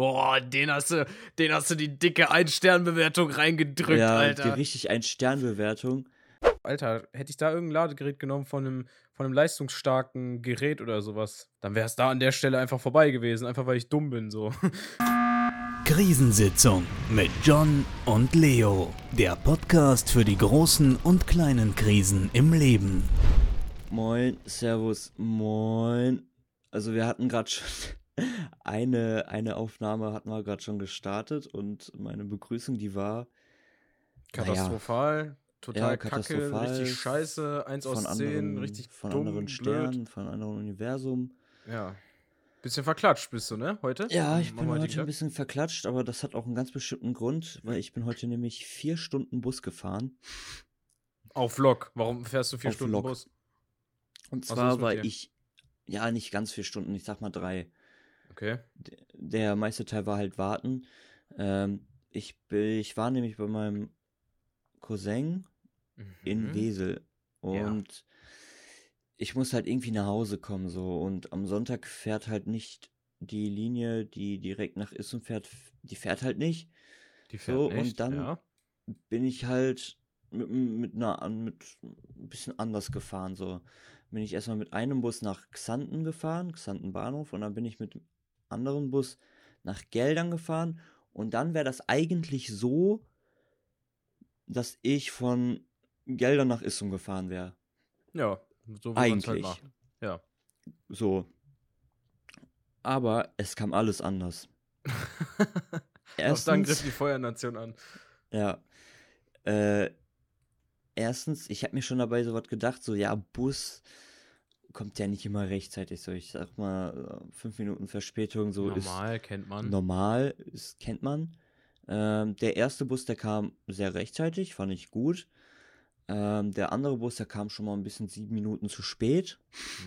[0.00, 1.04] Boah, den hast du,
[1.38, 4.44] den hast du die dicke Ein-Stern-Bewertung reingedrückt, ja, Alter.
[4.44, 6.08] die richtig Ein-Stern-Bewertung.
[6.62, 11.50] Alter, hätte ich da irgendein Ladegerät genommen von einem, von einem leistungsstarken Gerät oder sowas,
[11.60, 14.30] dann wäre es da an der Stelle einfach vorbei gewesen, einfach weil ich dumm bin,
[14.30, 14.54] so.
[15.84, 18.94] Krisensitzung mit John und Leo.
[19.12, 23.04] Der Podcast für die großen und kleinen Krisen im Leben.
[23.90, 26.22] Moin, Servus, moin.
[26.70, 27.66] Also wir hatten gerade schon
[28.60, 33.26] eine, eine Aufnahme hatten wir gerade schon gestartet und meine Begrüßung, die war
[34.32, 39.50] Katastrophal, total Ja, kacke, katastrophal, richtig scheiße, eins aus zehn, richtig von dumm, anderen blöd.
[39.50, 41.32] Sternen, von anderen Universum.
[41.66, 41.94] Ja.
[42.62, 44.06] Bisschen verklatscht bist du, ne, heute?
[44.10, 47.58] Ja, ich bin heute ein bisschen verklatscht, aber das hat auch einen ganz bestimmten Grund,
[47.64, 50.18] weil ich bin heute nämlich vier Stunden Bus gefahren.
[51.32, 51.90] Auf Lok.
[51.94, 53.04] Warum fährst du vier Auf Stunden Lok.
[53.04, 53.30] Bus?
[54.30, 55.32] Und zwar war ich,
[55.86, 57.70] ja, nicht ganz vier Stunden, ich sag mal drei.
[58.40, 58.58] Okay.
[59.14, 60.86] Der meiste Teil war halt warten.
[61.36, 63.90] Ähm, ich, bin, ich war nämlich bei meinem
[64.80, 65.46] Cousin
[66.24, 66.54] in Mhm.
[66.54, 67.06] Wesel
[67.52, 67.80] Ja.
[67.80, 68.06] und
[69.16, 73.48] ich muss halt irgendwie nach Hause kommen so und am Sonntag fährt halt nicht die
[73.50, 75.50] Linie, die direkt nach Issum fährt,
[75.82, 76.70] die fährt halt nicht.
[77.30, 78.42] Die fährt So, nicht, und dann ja.
[79.08, 79.98] bin ich halt
[80.30, 83.62] mit, mit einer mit ein bisschen anders gefahren so.
[84.10, 87.80] Bin ich erstmal mit einem Bus nach Xanten gefahren, Xanten Bahnhof und dann bin ich
[87.80, 88.00] mit
[88.50, 89.18] anderen Bus
[89.62, 90.80] nach Geldern gefahren
[91.12, 93.04] und dann wäre das eigentlich so,
[94.46, 95.64] dass ich von
[96.06, 97.54] Geldern nach Issum gefahren wäre.
[98.14, 98.40] Ja,
[98.82, 99.42] so wie halt Eigentlich.
[99.42, 99.62] macht.
[100.00, 100.20] Ja.
[100.88, 101.26] So.
[102.82, 104.48] Aber es kam alles anders.
[106.16, 107.74] Erst dann griff die Feuernation an.
[108.32, 108.62] Ja.
[109.44, 109.90] Äh,
[110.94, 113.82] erstens, ich habe mir schon dabei so was gedacht, so, ja, Bus
[114.72, 119.20] kommt ja nicht immer rechtzeitig, so, ich sag mal, äh, fünf Minuten Verspätung, so Normal
[119.20, 119.70] kennt ist man.
[119.70, 121.36] normal, ist, kennt man.
[121.88, 125.26] Ähm, der erste Bus, der kam sehr rechtzeitig, fand ich gut.
[126.08, 129.38] Ähm, der andere Bus, der kam schon mal ein bisschen sieben Minuten zu spät.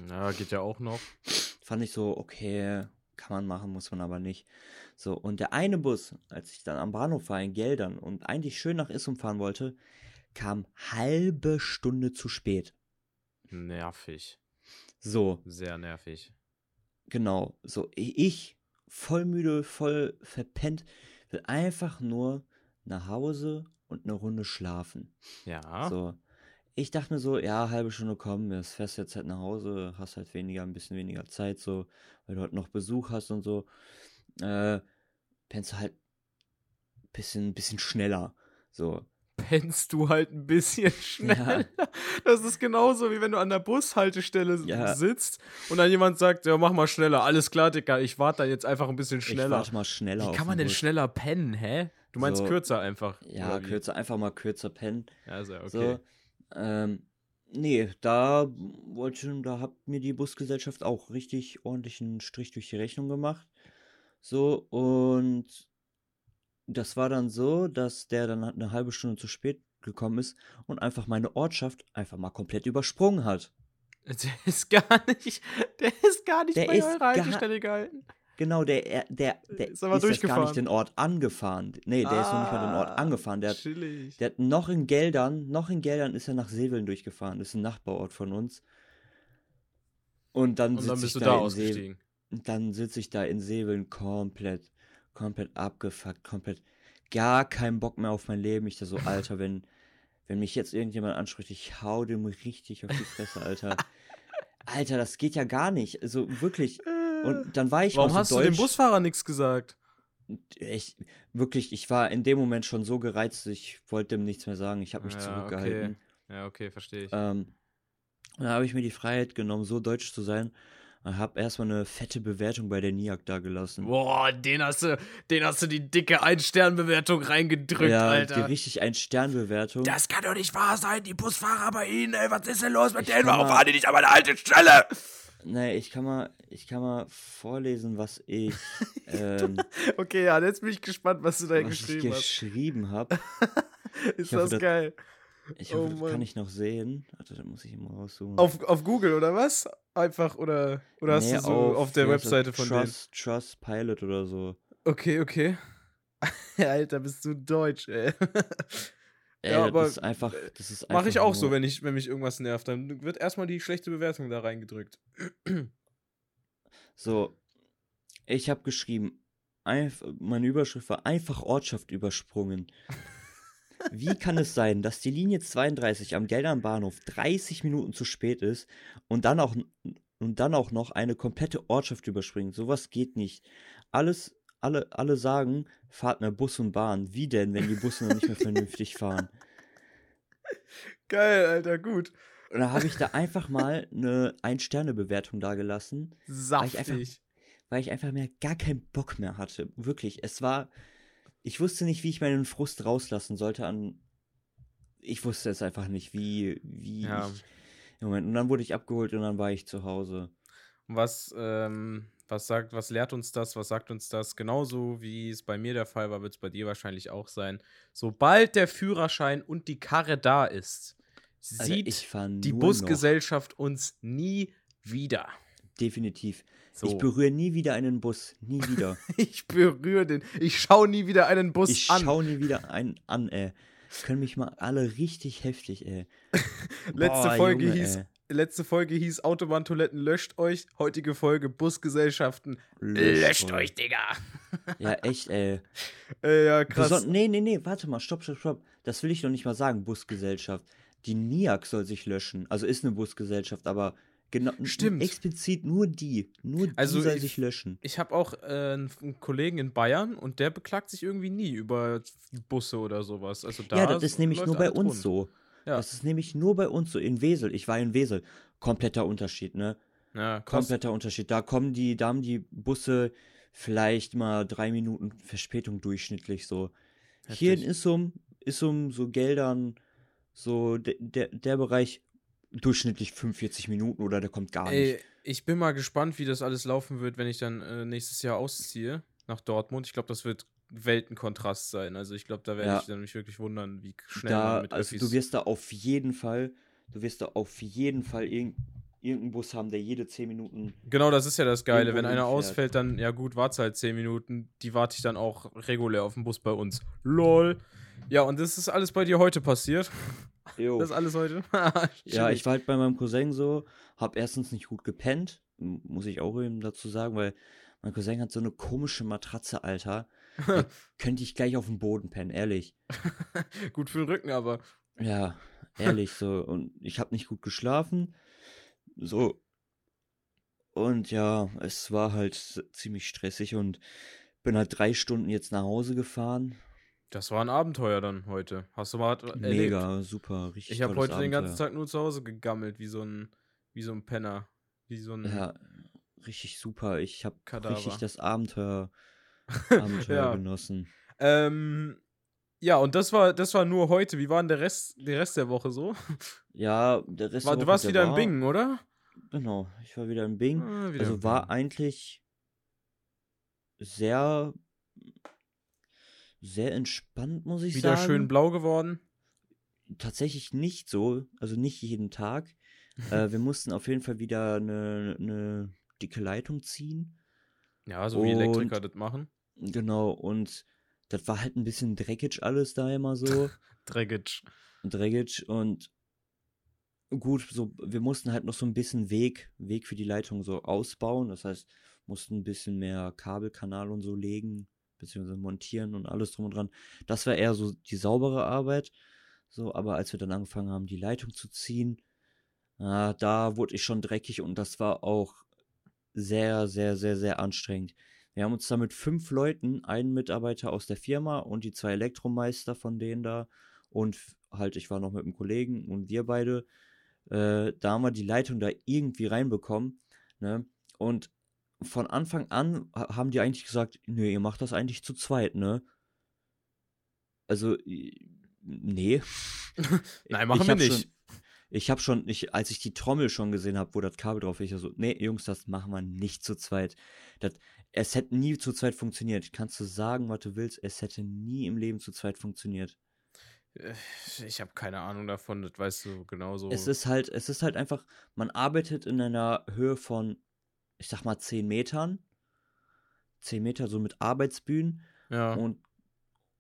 [0.10, 1.00] Ja, geht ja auch noch.
[1.62, 4.46] Fand ich so, okay, kann man machen, muss man aber nicht.
[4.96, 8.60] So, und der eine Bus, als ich dann am Bahnhof war in Geldern und eigentlich
[8.60, 9.76] schön nach Issum fahren wollte,
[10.34, 12.74] kam halbe Stunde zu spät.
[13.50, 14.40] Nervig.
[15.06, 16.34] So, Sehr nervig.
[17.08, 17.58] genau.
[17.64, 20.86] So, ich, voll müde, voll verpennt,
[21.30, 22.46] will einfach nur
[22.86, 25.14] nach Hause und eine Runde schlafen.
[25.46, 25.90] Ja.
[25.90, 26.14] So.
[26.76, 30.16] Ich dachte mir so, ja, halbe Stunde kommen, das fährst jetzt halt nach Hause, hast
[30.16, 31.86] halt weniger, ein bisschen weniger Zeit, so,
[32.26, 33.66] weil du halt noch Besuch hast und so.
[34.42, 34.80] Äh,
[35.50, 38.34] pennst du halt ein bisschen, bisschen schneller.
[38.72, 39.06] So.
[39.62, 41.66] Pennst du halt ein bisschen schneller.
[42.26, 44.96] Das ist genauso, wie wenn du an der Bushaltestelle Ja.
[44.96, 47.24] sitzt und dann jemand sagt, ja, mach mal schneller.
[47.24, 49.52] Alles klar, Dicker, ich warte da jetzt einfach ein bisschen Ich schneller.
[49.58, 50.78] warte mal schneller Wie kann man den denn Bus.
[50.78, 51.90] schneller pennen, hä?
[52.12, 52.46] Du meinst So.
[52.48, 53.20] kürzer einfach.
[53.26, 55.06] Ja, kürzer, einfach mal kürzer pennen.
[55.26, 55.70] Ja, ja okay.
[55.70, 56.00] So.
[56.56, 57.04] Ähm,
[57.52, 58.48] nee, da
[58.88, 63.48] wollte, da hat mir die Busgesellschaft auch richtig ordentlichen Strich durch die Rechnung gemacht.
[64.22, 65.46] So, und
[66.68, 70.80] das war dann so, dass der dann eine halbe Stunde zu spät gekommen ist und
[70.80, 73.52] einfach meine Ortschaft einfach mal komplett übersprungen hat.
[74.06, 75.42] Der ist gar nicht,
[75.80, 78.04] der ist gar nicht Der bei ist eurer gar- Haltestelle gehalten.
[78.36, 81.72] Genau, der, er- der, der Ist ist, aber erst gar nicht den Ort angefahren.
[81.86, 83.40] Nee, der ist noch nicht mal den Ort Ah, angefahren.
[83.42, 87.40] Der hat, der hat noch in Geldern, noch in Geldern ist er nach Seveln durchgefahren.
[87.40, 88.62] Das ist ein Nachbarort von uns.
[90.32, 91.98] Und dann Und dann sitze ich bist du da, da ausgestiegen.
[92.32, 94.72] Und dann sitze ich da in Seveln komplett,
[95.14, 96.62] komplett abgefuckt, komplett
[97.12, 98.68] gar keinen Bock mehr auf mein Leben.
[98.68, 99.64] Ich da so, Alter, wenn,
[100.28, 103.78] wenn mich jetzt irgendjemand anspricht, ich hau dem richtig auf die Fresse, Alter.
[104.66, 106.02] Alter, das geht ja gar nicht.
[106.02, 106.80] Also wirklich.
[107.24, 108.62] Und dann war ich Warum mal hast so du dem deutsch.
[108.62, 109.78] Busfahrer nichts gesagt?
[110.56, 110.96] Ich,
[111.34, 114.82] wirklich, ich war in dem Moment schon so gereizt, ich wollte dem nichts mehr sagen.
[114.82, 115.98] Ich habe mich Ja, zurückgehalten.
[116.30, 117.12] Ja, okay, verstehe ich.
[117.14, 117.54] Ähm,
[118.38, 120.52] dann habe ich mir die Freiheit genommen, so deutsch zu sein.
[121.06, 123.86] Habe erstmal eine fette Bewertung bei der NIAC da gelassen.
[123.86, 124.98] Boah, den hast du,
[125.30, 128.36] den hast du die dicke Ein-Stern-Bewertung reingedrückt, ja, Alter.
[128.36, 129.84] die richtig ein Sternbewertung.
[129.84, 132.94] Das kann doch nicht wahr sein, die Busfahrer bei Ihnen, ey, was ist denn los
[132.94, 133.26] mit Ich denen?
[133.26, 134.86] Warum fahren die nicht an meine alte Stelle?
[135.44, 138.54] Nee, ich kann mal, ich kann mal vorlesen, was ich,
[139.08, 139.58] ähm,
[139.98, 142.18] Okay, ja, jetzt bin ich gespannt, was du da was ich geschrieben hast.
[142.22, 143.20] geschrieben habe.
[144.18, 144.60] Ist ich hoffe, das das-
[145.58, 147.06] Ich Oh hoffe, das kann ich noch sehen.
[147.18, 148.40] Warte, da muss ich immer raussuchen.
[148.40, 149.68] Auf, auf Google, oder was?
[149.94, 152.32] Einfach, oder, oder hast Nee, du so auf, der heißt das?
[152.32, 152.86] Webseite von denen?
[152.86, 154.56] Trust, Trust Pilot oder so.
[154.86, 155.58] Okay, okay.
[156.58, 158.14] Alter, bist du deutsch, ey.
[159.42, 161.84] Ey, Ja, aber, das ist einfach, das ist Mache ich einfach auch so, wenn, ich,
[161.84, 162.68] wenn mich irgendwas nervt.
[162.68, 165.00] Dann wird erstmal die schlechte Bewertung da reingedrückt.
[166.96, 167.38] So,
[168.26, 169.20] ich habe geschrieben,
[169.66, 172.68] meine Überschrift war einfach Ortschaft übersprungen.
[173.92, 178.42] Wie kann es sein, dass die Linie 32 am Geldern Bahnhof 30 Minuten zu spät
[178.42, 178.68] ist
[179.08, 179.56] und dann auch,
[180.20, 182.56] und dann auch noch eine komplette Ortschaft überspringt?
[182.56, 183.46] Sowas geht nicht.
[183.92, 187.14] Alles, alle, alle sagen, fahrt mehr Bus und Bahn.
[187.14, 189.30] Wie denn, wenn die Busse noch nicht mehr vernünftig fahren?
[191.08, 192.12] Geil, Alter, gut.
[192.52, 196.16] Und da habe ich da einfach mal eine Ein-Sterne-Bewertung dagelassen.
[196.28, 196.80] Saftig.
[196.80, 196.98] einfach-
[197.70, 199.70] weil ich einfach mehr gar keinen Bock mehr hatte.
[199.76, 200.24] Wirklich.
[200.24, 200.70] Es war.
[201.44, 204.00] Ich wusste nicht, wie ich meinen Frust rauslassen sollte an.
[205.00, 207.30] Ich wusste es einfach nicht, wie, wie Ja.
[207.30, 207.44] ich.
[208.00, 208.28] Im Moment.
[208.28, 210.30] Und dann wurde ich abgeholt und dann war ich zu Hause.
[210.88, 213.56] Was, ähm, was sagt, was lehrt uns das?
[213.56, 214.36] Was sagt uns das?
[214.36, 217.62] Genauso wie es bei mir der Fall war, wird es bei dir wahrscheinlich auch sein.
[217.92, 220.98] Sobald der Führerschein und die Karre da ist,
[221.60, 225.24] Alter, sieht fahr die Busgesellschaft uns nie wieder.
[225.24, 225.78] Noch.
[225.80, 226.44] Definitiv.
[226.74, 226.88] So.
[226.88, 228.36] Ich berühre nie wieder einen Bus.
[228.42, 228.98] Nie wieder.
[229.18, 230.24] Ich berühre den.
[230.40, 232.02] Ich schaue nie wieder einen Bus ich an.
[232.02, 233.54] schaue nie wieder einen an, ey.
[234.04, 236.08] Können mich mal alle richtig heftig, ey.
[236.96, 238.04] Letzte Boah, Folge Junge, hieß ey.
[238.30, 240.66] letzte Folge hieß Autobahntoiletten löscht euch.
[240.80, 243.54] Heutige Folge Busgesellschaften Löscht löscht euch.
[243.54, 244.00] euch, Digga.
[244.80, 245.62] Ja, echt, ey.
[246.24, 246.90] Äh, ja, krass.
[246.90, 248.64] Beson nee, nee, nee, warte mal, stopp, stopp, stopp.
[248.84, 250.64] Das will ich noch nicht mal sagen, Busgesellschaft.
[251.06, 252.50] Die NIAC soll sich löschen.
[252.50, 253.94] Also ist eine Busgesellschaft, aber
[254.34, 255.02] genau Stimmt.
[255.04, 256.32] explizit nur die.
[256.42, 257.78] Nur die Also soll ich- sich löschen.
[257.82, 262.02] Ich habe auch äh, einen Kollegen in Bayern und der beklagt sich irgendwie nie über
[262.50, 263.46] Busse oder sowas.
[263.46, 265.02] Also da ja, das ist nämlich nur bei uns rund.
[265.02, 265.30] so.
[265.66, 265.78] Ja.
[265.78, 267.00] Das ist nämlich nur bei uns so.
[267.00, 267.54] In Wesel.
[267.56, 268.24] Ich war in Wesel.
[268.60, 269.78] Kompletter Unterschied, ne?
[270.14, 270.40] Ja.
[270.42, 271.30] Kompletter Unterschied.
[271.32, 273.12] Da kommen die, da haben die Busse
[273.52, 276.72] vielleicht mal drei Minuten Verspätung durchschnittlich so.
[277.30, 277.70] Hier in Heftig.
[277.70, 278.14] Issum,
[278.44, 279.76] Issum, so Geldern,
[280.34, 282.02] so de, der, der Bereich
[282.54, 285.06] durchschnittlich 45 Minuten oder der kommt gar Ey, nicht.
[285.24, 288.38] ich bin mal gespannt, wie das alles laufen wird, wenn ich dann äh, nächstes Jahr
[288.38, 289.88] ausziehe nach Dortmund.
[289.88, 291.96] Ich glaube, das wird Weltenkontrast sein.
[291.96, 292.80] Also ich glaube, da werde Ja.
[292.80, 295.40] ich dann mich wirklich wundern, wie schnell man Da, mit also Öffis du wirst da
[295.40, 296.52] auf jeden Fall,
[296.92, 298.54] du wirst da auf jeden Fall irg
[299.02, 300.74] irgendeinen Bus haben, der jede 10 Minuten.
[300.90, 301.94] Genau, das ist ja das Geile.
[301.94, 304.48] Wenn einer ausfällt, dann, ja gut, warte halt 10 Minuten.
[304.62, 306.80] Die warte ich dann auch regulär auf dem Bus bei uns.
[307.04, 307.58] LOL.
[308.08, 309.92] Ja, und das ist alles bei dir heute passiert.
[310.58, 310.80] Jo.
[310.80, 311.44] Das ist alles heute.
[312.06, 313.66] Ja, ich war halt bei meinem Cousin so,
[313.98, 317.34] hab erstens nicht gut gepennt, muss ich auch eben dazu sagen, weil
[317.82, 320.08] mein Cousin hat so eine komische Matratze, Alter.
[320.98, 322.76] Könnte ich gleich auf dem Boden pennen, ehrlich.
[323.74, 324.60] Gut für den Rücken, aber.
[325.00, 325.38] Ja,
[325.78, 326.42] ehrlich so.
[326.42, 328.16] Und ich habe nicht gut geschlafen.
[328.96, 329.42] So.
[330.72, 332.36] Und ja, es war halt
[332.72, 333.80] ziemlich stressig und
[334.44, 336.56] bin halt drei Stunden jetzt nach Hause gefahren.
[337.14, 338.68] Das war ein Abenteuer dann heute.
[338.74, 339.40] Hast du mal erlebt?
[339.40, 341.68] Mega, super, richtig Ich habe heute den ganzen Abenteuer.
[341.68, 343.30] Tag nur zu Hause gegammelt, wie so ein,
[343.74, 344.50] wie so ein Penner.
[344.88, 345.24] Wie so ein.
[345.26, 345.54] Ja,
[346.26, 347.00] richtig super.
[347.00, 347.36] Ich habe
[347.70, 348.90] richtig das Abenteuer,
[349.70, 350.36] Abenteuer Ja.
[350.36, 350.88] genossen.
[351.20, 352.02] Ähm,
[352.60, 354.18] ja, und das war, das war nur heute.
[354.18, 355.94] Wie war denn der Rest, der Rest der Woche so?
[356.54, 358.80] Ja, der Rest War, der du Woche, warst der wieder in war- Bingen, oder?
[359.30, 360.62] Genau, ich war wieder in Bing.
[360.64, 361.52] Ah, wieder also in war Bingen.
[361.52, 362.24] eigentlich
[363.80, 364.54] sehr,
[366.44, 368.06] sehr entspannt, muss ich Wieder sagen.
[368.06, 369.00] schön blau geworden.
[369.98, 372.48] Tatsächlich nicht so, also nicht jeden Tag.
[373.12, 377.18] äh, wir mussten auf jeden Fall wieder eine, eine dicke Leitung ziehen.
[377.86, 379.28] Ja, so wie Und- Elektriker das machen.
[379.56, 380.66] Genau, und
[381.10, 383.50] das war halt ein bisschen dreckig alles da immer so.
[383.86, 384.42] Dreckig.
[384.84, 385.92] dreckig und
[387.10, 390.64] gut, so, wir mussten halt noch so ein bisschen Weg, Weg für die Leitung so
[390.64, 391.28] ausbauen.
[391.30, 391.68] Das heißt,
[392.08, 394.68] mussten ein bisschen mehr Kabelkanal und so legen,
[395.04, 396.70] beziehungsweise montieren und alles drum und dran.
[397.06, 398.92] Das war eher so die saubere Arbeit.
[399.50, 402.02] So, aber als wir dann angefangen haben, die Leitung zu ziehen,
[402.80, 405.36] ah, da wurde ich schon dreckig und das war auch
[406.14, 407.94] sehr, sehr, sehr, sehr anstrengend.
[408.34, 411.94] Wir haben uns da mit fünf Leuten, einen Mitarbeiter aus der Firma und die zwei
[411.94, 413.48] Elektromeister von denen da
[413.90, 414.18] und
[414.52, 416.66] halt, ich war noch mit einem Kollegen und wir beide,
[417.30, 420.02] äh, da haben wir die Leitung da irgendwie reinbekommen,
[420.40, 420.66] ne?
[420.98, 421.32] Und
[421.86, 425.56] von Anfang an ha- haben die eigentlich gesagt, nö, ihr macht das eigentlich zu zweit,
[425.56, 425.84] ne?
[427.48, 427.78] Also,
[428.62, 429.22] nee.
[430.30, 430.94] Nein, machen Ich wir nicht.
[431.04, 431.12] Schon,
[431.70, 434.60] ich habe schon, ich, als ich die Trommel schon gesehen habe, wo das Kabel drauf
[434.60, 436.96] ist, ich so, nee, Jungs, das machen wir nicht zu zweit.
[437.40, 437.54] Das,
[437.92, 439.52] es hätte nie zu zweit funktioniert.
[439.54, 442.98] Kannst du sagen, was du willst, es hätte nie im Leben zu zweit funktioniert.
[443.74, 443.94] Äh,
[444.46, 446.70] Ich habe keine Ahnung davon, das weißt du genauso.
[446.70, 450.38] Es ist halt, es ist halt einfach, man arbeitet in einer Höhe von,
[450.98, 452.20] ich sag mal, 10 Metern.
[453.42, 455.54] 10 Meter so mit Arbeitsbühnen ja.
[455.54, 455.78] und,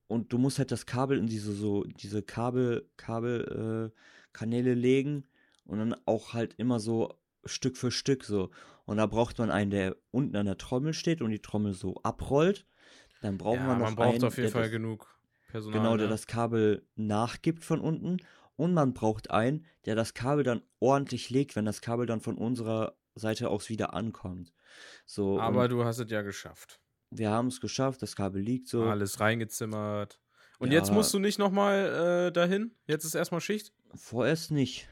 [0.08, 4.00] und du musst halt das Kabel in diese so, diese Kabel, Kabel, äh,
[4.34, 5.26] Kanäle legen
[5.66, 8.50] und dann auch halt immer so Stück für Stück so.
[8.86, 11.96] Und da braucht man einen, der unten an der Trommel steht und die Trommel so
[12.04, 12.66] abrollt.
[13.22, 15.18] Dann brauchen ja, wir noch man braucht einen, auf jeden der Fall das, genug
[15.50, 15.80] Personal.
[15.80, 16.12] genau, der ne?
[16.12, 18.18] das Kabel nachgibt von unten.
[18.56, 22.38] Und man braucht einen, der das Kabel dann ordentlich legt, wenn das Kabel dann von
[22.38, 24.54] unserer Seite aus wieder ankommt.
[25.06, 26.80] So, Aber du hast es ja geschafft.
[27.12, 28.84] wir haben es geschafft, das Kabel liegt so.
[28.86, 30.20] Alles reingezimmert.
[30.60, 30.80] Und Ja.
[30.80, 32.76] jetzt musst du nicht nochmal äh, dahin?
[32.88, 33.74] Jetzt ist erstmal Schicht?
[33.96, 34.88] Vorerst nicht.